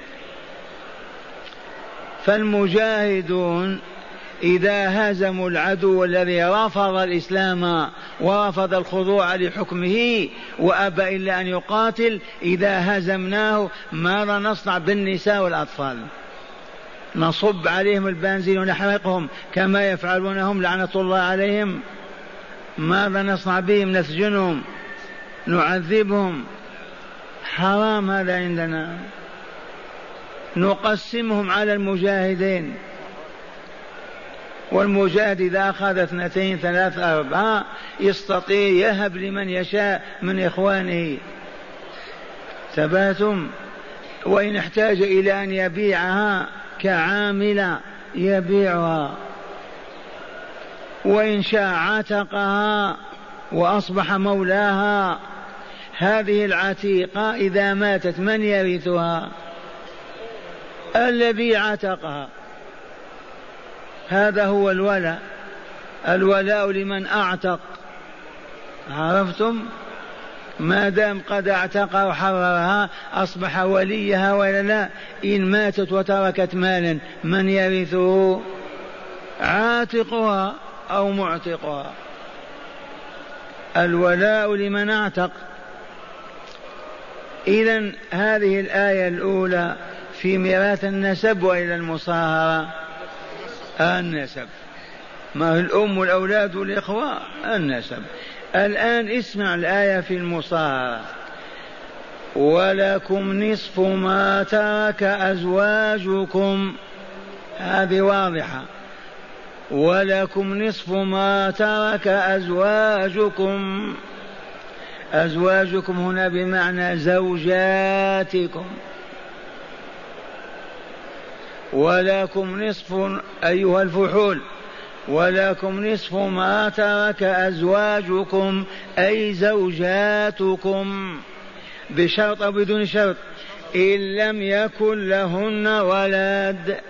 فالمجاهدون 2.25 3.81
إذا 4.43 5.11
هزموا 5.11 5.51
العدو 5.51 6.05
الذي 6.05 6.45
رفض 6.45 6.95
الإسلام 6.97 7.91
ورفض 8.21 8.75
الخضوع 8.75 9.35
لحكمه 9.35 10.29
وأبى 10.59 11.17
إلا 11.17 11.41
أن 11.41 11.47
يقاتل 11.47 12.21
إذا 12.43 12.99
هزمناه 12.99 13.71
ماذا 13.93 14.39
نصنع 14.39 14.79
بالنساء 14.79 15.43
والأطفال. 15.43 15.99
نصب 17.17 17.69
عليهم 17.69 18.09
البنزين 18.09 18.59
ونحرقهم 18.59 19.29
كما 19.53 19.91
يفعلونهم 19.91 20.63
لعنة 20.63 20.89
الله 20.95 21.19
عليهم. 21.19 21.81
ماذا 22.79 23.23
نصنع 23.23 23.61
بهم 23.61 23.93
نسجنهم 23.93 24.63
نعذبهم. 25.47 26.45
حرام 27.45 28.11
هذا 28.11 28.37
عندنا. 28.37 28.99
نقسمهم 30.57 31.51
على 31.51 31.73
المجاهدين. 31.73 32.75
والمجاهد 34.75 35.41
إذا 35.41 35.71
أخذ 35.71 35.99
اثنتين 35.99 36.59
ثلاث 36.59 36.99
أربعة 36.99 37.65
يستطيع 38.01 38.89
يهب 38.89 39.17
لمن 39.17 39.49
يشاء 39.49 40.03
من 40.23 40.45
إخوانه. 40.45 41.19
ثباتم 42.75 43.51
وإن 44.27 44.57
احتاج 44.57 45.03
إلى 45.03 45.45
أن 45.45 45.51
يبيعها 45.51 46.49
كعاملة 46.81 47.81
يبيعها. 48.15 49.15
وإن 51.05 51.43
شاء 51.43 51.75
عتقها 51.75 52.97
وأصبح 53.53 54.13
مولاها. 54.13 55.19
هذه 55.99 56.45
العتيقة 56.45 57.35
إذا 57.35 57.75
ماتت 57.75 58.21
من 58.21 58.43
يرثها؟ 58.43 59.29
الذي 60.97 61.57
عتقها. 61.57 62.29
هذا 64.09 64.47
هو 64.47 64.71
الولاء. 64.71 65.19
الولاء 66.09 66.71
لمن 66.71 67.07
أعتق. 67.07 67.61
عرفتم؟ 68.91 69.65
ما 70.61 70.89
دام 70.89 71.23
قد 71.29 71.49
اعتقها 71.49 72.07
وحررها 72.07 72.91
أصبح 73.13 73.59
وليها 73.59 74.35
ولا 74.35 74.63
لا؟ 74.63 74.89
إن 75.25 75.45
ماتت 75.45 75.93
وتركت 75.93 76.55
مالا 76.55 76.99
من 77.25 77.49
يرثه؟ 77.49 78.41
عاتقها 79.41 80.55
أو 80.91 81.11
معتقها؟ 81.11 81.93
الولاء 83.77 84.55
لمن 84.55 84.91
أعتق. 84.91 85.31
إذا 87.47 87.93
هذه 88.11 88.61
الآية 88.61 89.09
الأولى 89.09 89.77
في 90.19 90.39
ميراث 90.39 90.85
النسب 90.85 91.43
وإلى 91.43 91.75
المصاهرة. 91.75 92.84
النسب. 93.81 94.47
ما 95.35 95.51
هو 95.51 95.57
الأم 95.57 95.99
والأولاد 95.99 96.57
والإخوة 96.57 97.19
النسب. 97.45 98.03
الآن 98.55 99.09
اسمع 99.09 99.55
الآية 99.55 100.01
في 100.01 100.17
المصاهرة 100.17 101.01
ولكم 102.37 103.43
نصف 103.43 103.81
ما 103.81 104.43
ترك 104.43 105.03
أزواجكم. 105.03 106.75
هذه 107.59 108.01
واضحة. 108.01 108.63
ولكم 109.71 110.63
نصف 110.63 110.91
ما 110.91 111.51
ترك 111.51 112.09
أزواجكم. 112.09 113.95
أزواجكم 115.13 115.99
هنا 115.99 116.29
بمعنى 116.29 116.97
زوجاتكم. 116.97 118.67
ولكم 121.75 122.65
نصف 122.65 122.95
أيها 123.45 123.83
الفحول 123.83 124.41
ولكم 125.09 125.87
نصف 125.87 126.15
ما 126.15 126.69
ترك 126.69 127.23
أزواجكم 127.23 128.65
أي 128.99 129.35
زوجاتكم 129.35 131.17
بشرط 131.91 132.43
أو 132.43 132.53
بدون 132.53 132.87
شرط 132.87 133.17
إن 133.77 134.17
لم 134.17 134.43
يكن 134.43 135.09
لهن 135.09 135.67
ولد. 135.67 136.81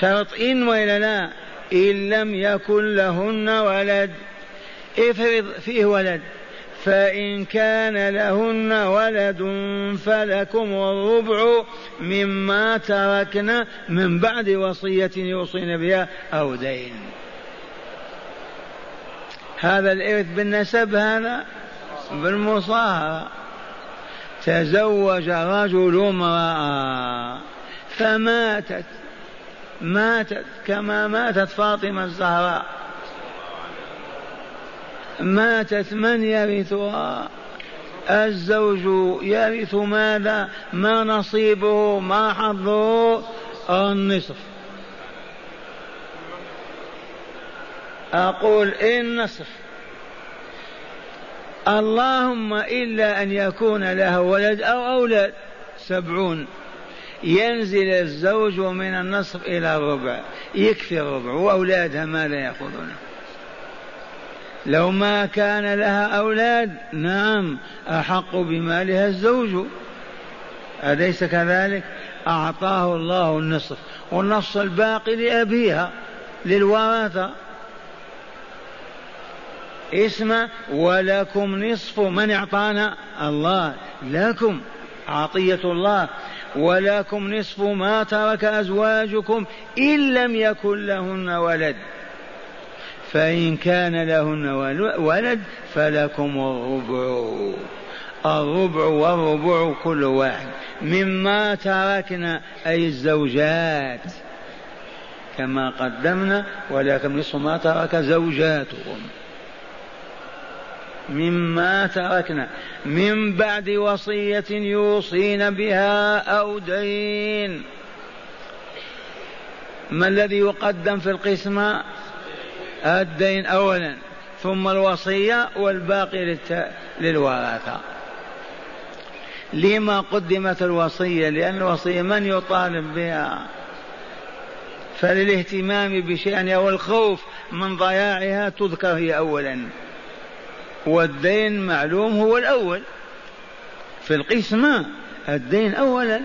شرط 0.00 0.40
إن 0.40 0.68
وإلا 0.68 0.98
لا 0.98 1.30
إن 1.72 2.10
لم 2.10 2.34
يكن 2.34 2.94
لهن 2.94 3.48
ولد. 3.48 4.10
افرض 4.98 5.52
فيه 5.64 5.84
ولد. 5.84 6.20
فإن 6.84 7.44
كان 7.44 8.08
لهن 8.08 8.72
ولد 8.72 9.38
فلكم 10.04 10.72
الربع 10.72 11.64
مما 12.00 12.76
تركنا 12.76 13.66
من 13.88 14.18
بعد 14.18 14.48
وصية 14.48 15.10
يوصين 15.16 15.76
بها 15.76 16.08
أو 16.32 16.54
دين. 16.54 16.94
هذا 19.60 19.92
الإرث 19.92 20.26
بالنسب 20.36 20.94
هذا؟ 20.94 21.44
بالمصاهرة. 22.12 23.28
تزوج 24.44 25.28
رجل 25.28 26.04
امرأة 26.08 27.38
فماتت. 27.88 28.84
ماتت 29.80 30.44
كما 30.66 31.08
ماتت 31.08 31.48
فاطمة 31.48 32.04
الزهراء. 32.04 32.79
ماتت 35.20 35.92
من 35.92 36.24
يرثها؟ 36.24 37.28
الزوج 38.10 38.80
يرث 39.22 39.74
ماذا؟ 39.74 40.48
ما 40.72 41.04
نصيبه 41.04 42.00
ما 42.00 42.32
حظه؟ 42.32 43.22
النصف. 43.70 44.36
أقول 48.12 48.68
النصف 48.68 49.46
اللهم 51.68 52.54
إلا 52.54 53.22
أن 53.22 53.32
يكون 53.32 53.92
له 53.92 54.20
ولد 54.20 54.62
أو 54.62 54.92
أولاد. 54.92 55.32
سبعون. 55.78 56.46
ينزل 57.22 57.90
الزوج 57.90 58.60
من 58.60 58.94
النصف 58.94 59.46
إلى 59.46 59.76
الربع. 59.76 60.20
يكفي 60.54 61.00
الربع 61.00 61.32
وأولادها 61.32 62.04
ماذا 62.04 62.36
يأخذونه. 62.36 63.09
لو 64.66 64.90
ما 64.90 65.26
كان 65.26 65.74
لها 65.74 66.04
أولاد 66.18 66.76
نعم 66.92 67.58
أحق 67.88 68.36
بمالها 68.36 69.06
الزوج. 69.06 69.66
أليس 70.84 71.24
كذلك؟ 71.24 71.84
أعطاه 72.26 72.96
الله 72.96 73.38
النصف 73.38 73.78
والنص 74.10 74.56
الباقي 74.56 75.16
لأبيها 75.16 75.90
للورثة. 76.44 77.30
اسم 79.94 80.46
ولكم 80.72 81.64
نصف 81.64 82.00
من 82.00 82.30
اعطانا 82.30 82.96
الله. 83.22 83.74
لكم 84.02 84.60
عطية 85.08 85.60
الله. 85.64 86.08
ولكم 86.56 87.34
نصف 87.34 87.60
ما 87.60 88.02
ترك 88.02 88.44
أزواجكم 88.44 89.44
إن 89.78 90.14
لم 90.14 90.36
يكن 90.36 90.86
لهن 90.86 91.28
ولد. 91.28 91.76
فإن 93.12 93.56
كان 93.56 94.02
لهن 94.02 94.46
ولد 94.98 95.40
فلكم 95.74 96.38
الربع. 96.38 97.30
الربع 98.26 98.84
والربع 98.84 99.74
كل 99.82 100.04
واحد. 100.04 100.48
مما 100.82 101.54
تركنا 101.54 102.40
أي 102.66 102.86
الزوجات. 102.86 104.00
كما 105.38 105.70
قدمنا 105.70 106.46
ولكم 106.70 107.18
نصف 107.18 107.36
ما 107.36 107.56
ترك 107.56 107.96
زوجاتكم. 107.96 108.98
مما 111.08 111.86
تركنا. 111.86 112.48
من 112.86 113.36
بعد 113.36 113.68
وصية 113.70 114.44
يوصين 114.50 115.50
بها 115.50 116.18
أو 116.18 116.58
دين. 116.58 117.62
ما 119.90 120.08
الذي 120.08 120.38
يقدم 120.38 120.98
في 120.98 121.10
القسمة؟ 121.10 121.84
الدين 122.84 123.46
أولا 123.46 123.96
ثم 124.42 124.68
الوصية 124.68 125.48
والباقي 125.56 126.38
للورثة 127.00 127.80
لما 129.52 130.00
قدمت 130.00 130.62
الوصية؟ 130.62 131.28
لأن 131.28 131.56
الوصية 131.56 132.02
من 132.02 132.26
يطالب 132.26 132.94
بها؟ 132.94 133.46
فللاهتمام 134.98 136.00
بشأنها 136.00 136.56
والخوف 136.56 137.22
من 137.52 137.76
ضياعها 137.76 138.48
تذكر 138.48 138.88
هي 138.88 139.16
أولا. 139.16 139.58
والدين 140.86 141.66
معلوم 141.66 142.18
هو 142.20 142.38
الأول. 142.38 142.82
في 144.02 144.14
القسمة 144.14 144.86
الدين 145.28 145.74
أولا. 145.74 146.20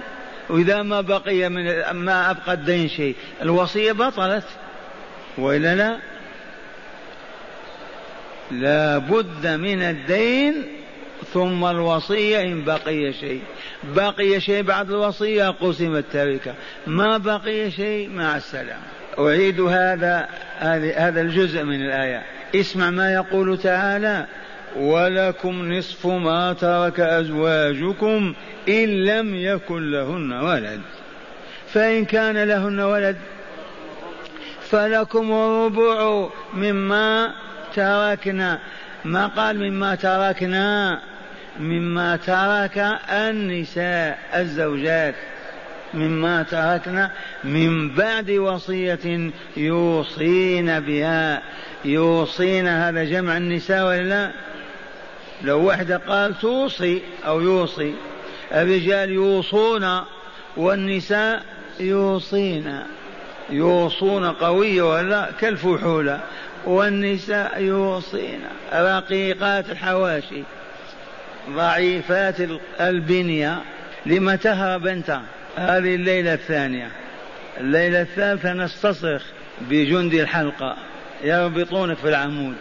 وإذا 0.50 0.82
ما 0.82 1.02
بقي 1.02 1.50
من 1.50 1.92
ما 1.92 2.32
أبقى 2.32 2.54
الدين 2.54 2.88
شيء 2.88 3.16
الوصية 3.42 3.92
بطلت. 3.92 4.46
وإلا 5.38 5.76
لا؟ 5.76 5.98
لا 8.52 8.98
بد 8.98 9.48
من 9.48 9.82
الدين 9.82 10.64
ثم 11.34 11.66
الوصية 11.66 12.42
إن 12.42 12.64
بقي 12.64 13.14
شيء. 13.14 13.42
بقي 13.84 14.40
شيء 14.40 14.64
بعد 14.64 14.90
الوصية 14.90 15.50
قسم 15.50 15.96
التركة 15.96 16.54
ما 16.88 17.18
بقي 17.18 17.72
شيء 17.72 18.10
مع 18.10 18.38
السلامة. 18.38 18.84
أعيد 19.20 19.62
هذا 19.62 20.30
هذا 20.98 21.22
الجزء 21.22 21.64
من 21.64 21.82
الآية. 21.86 22.24
اسمع 22.56 22.90
ما 22.90 23.14
يقول 23.14 23.58
تعالى 23.58 24.26
ولكم 24.76 25.74
نصف 25.74 26.08
ما 26.08 26.54
ترك 26.54 27.00
أزواجكم 27.00 28.34
إن 28.70 29.06
لم 29.06 29.36
يكن 29.36 29.92
لهن 29.92 30.34
ولد. 30.34 30.82
فإن 31.68 32.06
كان 32.06 32.44
لهن 32.44 32.80
ولد 32.80 33.18
فلكم 34.70 35.32
الربع 35.32 36.30
مما 36.54 37.34
تركنا 37.76 38.60
ما 39.06 39.28
قال 39.28 39.72
مما 39.72 39.96
تركنا 39.96 41.00
مما 41.60 42.16
ترك 42.16 43.00
النساء 43.10 44.20
الزوجات. 44.36 45.16
مما 45.94 46.44
تركنا 46.44 47.12
من 47.44 47.96
بعد 47.96 48.32
وصية 48.32 49.32
يوصين 49.58 50.80
بها. 50.80 51.42
يوصين 51.86 52.68
هذا 52.68 53.04
جمع 53.04 53.38
النساء 53.38 53.88
ولا 53.88 54.04
لا؟ 54.04 54.32
لو 55.44 55.64
واحدة 55.64 55.98
قال 55.98 56.40
توصي 56.40 57.02
أو 57.26 57.42
يوصي. 57.42 57.94
الرجال 58.52 59.10
يوصون 59.10 60.02
والنساء 60.58 61.44
يوصين. 61.80 62.80
يوصون 63.50 64.26
قوية 64.26 64.82
ولا 64.82 65.30
كالفحولة. 65.40 66.20
والنساء 66.66 67.62
يوصين 67.62 68.40
رقيقات 68.74 69.70
الحواشي 69.70 70.44
ضعيفات 71.50 72.36
البنية 72.82 73.62
لم 74.06 74.36
تهرب 74.36 74.88
أنت. 74.88 75.20
هذه 75.56 75.96
الليلة 75.96 76.34
الثانية. 76.34 76.92
الليلة 77.58 78.02
الثالثة 78.02 78.54
نستصرخ 78.54 79.24
بجند 79.62 80.14
الحلقة 80.14 80.76
يربطونك 81.24 81.98
في 81.98 82.10
العمود. 82.10 82.56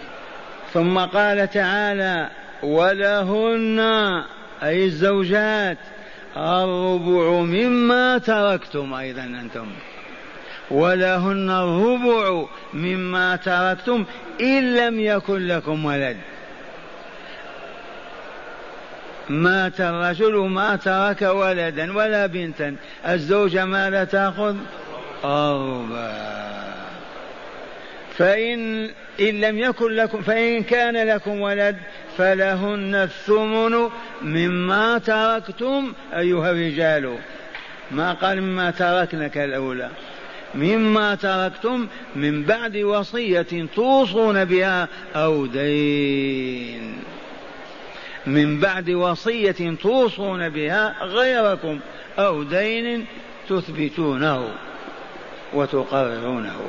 ثم 0.73 0.99
قال 0.99 1.51
تعالى 1.51 2.31
ولهن 2.63 3.81
أي 4.63 4.85
الزوجات 4.85 5.79
الربع 6.37 7.31
مما 7.31 8.19
تركتم 8.19 8.95
أيضا 8.95 9.25
أنتم. 9.25 9.67
ولهن 10.71 11.51
الربع 11.51 12.47
مما 12.75 13.37
تركتم 13.37 14.05
إن 14.41 14.75
لم 14.77 15.01
يكن 15.01 15.47
لكم 15.47 15.85
ولد. 15.85 16.17
مات 19.29 19.81
الرجل 19.81 20.37
ما 20.37 20.77
ترك 20.77 21.23
ولدا 21.23 21.97
ولا 21.97 22.27
بنتا 22.27 22.77
الزوجة 23.09 23.65
ماذا 23.65 24.05
تأخذ؟ 24.05 24.57
أربعة 25.25 26.75
فإن 28.17 28.91
إن 29.21 29.41
لم 29.41 29.59
يكن 29.59 29.93
لكم 29.93 30.23
فإن 30.23 30.63
كان 30.63 31.09
لكم 31.09 31.41
ولد 31.41 31.77
فلهن 32.19 32.95
الثمن 32.95 33.91
مما 34.23 34.99
تركتم 34.99 35.93
أيها 36.17 36.51
الرجال. 36.51 37.19
ما 37.91 38.13
قال 38.13 38.43
مما 38.43 38.71
تركنا 38.71 39.29
كالأولى 39.29 39.91
مما 40.55 41.15
تركتم 41.15 41.87
من 42.17 42.43
بعد 42.43 42.77
وصية 42.77 43.67
توصون 43.75 44.45
بها 44.45 44.89
أو 45.17 45.47
دين. 45.47 47.03
من 48.27 48.61
بعد 48.61 48.91
وصية 48.91 49.77
توصون 49.83 50.49
بها 50.49 50.95
غيركم 51.03 51.81
أو 52.19 52.43
دين 52.43 53.07
تثبتونه 53.49 54.55
وتقررونه 55.53 56.61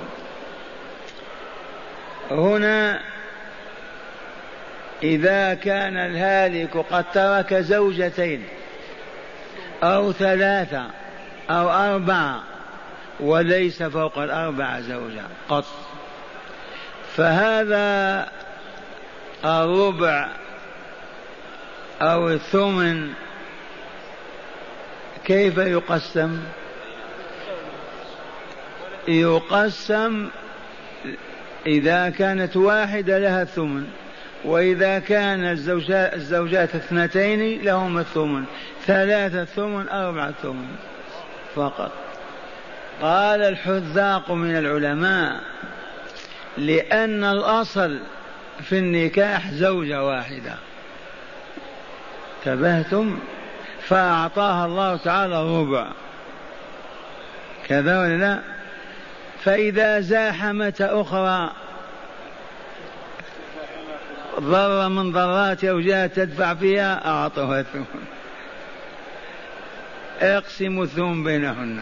هنا 2.32 3.02
إذا 5.04 5.54
كان 5.54 5.98
الهالك 5.98 6.78
قد 6.78 7.06
ترك 7.14 7.54
زوجتين 7.54 8.44
أو 9.84 10.12
ثلاثة 10.12 10.86
أو 11.50 11.70
أربعة 11.70 12.44
وليس 13.20 13.84
فوق 13.84 14.18
الأربعة 14.18 14.82
زوجة 14.82 15.24
قط. 15.50 15.66
فهذا 17.16 18.30
الربع 19.46 20.30
أو 22.02 22.30
الثمن 22.30 23.14
كيف 25.26 25.58
يقسم؟ 25.58 26.40
يقسم 29.08 30.30
إذا 31.68 32.10
كانت 32.10 32.58
واحدة 32.58 33.20
لها 33.20 33.42
الثمن 33.42 33.88
وإذا 34.46 35.00
كان 35.00 35.46
الزوجات, 35.46 36.14
الزوجات 36.14 36.76
اثنتين 36.76 37.62
لهم 37.62 37.98
الثمن 37.98 38.44
ثلاثة 38.86 39.46
ثمن 39.46 39.90
أربعة 39.90 40.34
ثمن 40.44 40.76
فقط. 41.56 41.92
قال 43.02 43.42
الحذاق 43.42 44.32
من 44.32 44.58
العلماء 44.58 45.42
لأن 46.58 47.24
الأصل 47.24 48.00
في 48.62 48.78
النكاح 48.78 49.52
زوجة 49.52 50.04
واحدة. 50.04 50.56
انتبهتم؟ 52.40 53.20
فأعطاها 53.82 54.66
الله 54.66 54.98
تعالى 54.98 55.42
الربع. 55.42 55.88
كذا 57.68 58.00
ولا 58.00 58.18
لا؟ 58.18 58.40
فإذا 59.44 60.00
زاحمت 60.00 60.82
أخرى؟ 60.82 61.52
ضر 64.40 64.90
من 64.90 65.12
ضرات 65.12 65.64
أو 65.64 65.80
جاءت 65.80 66.16
تدفع 66.16 66.54
فيها؟ 66.54 67.08
أعطوها 67.08 67.60
الثمن. 67.60 68.06
اقسموا 70.22 70.84
الثمن 70.84 71.24
بينهن. 71.24 71.82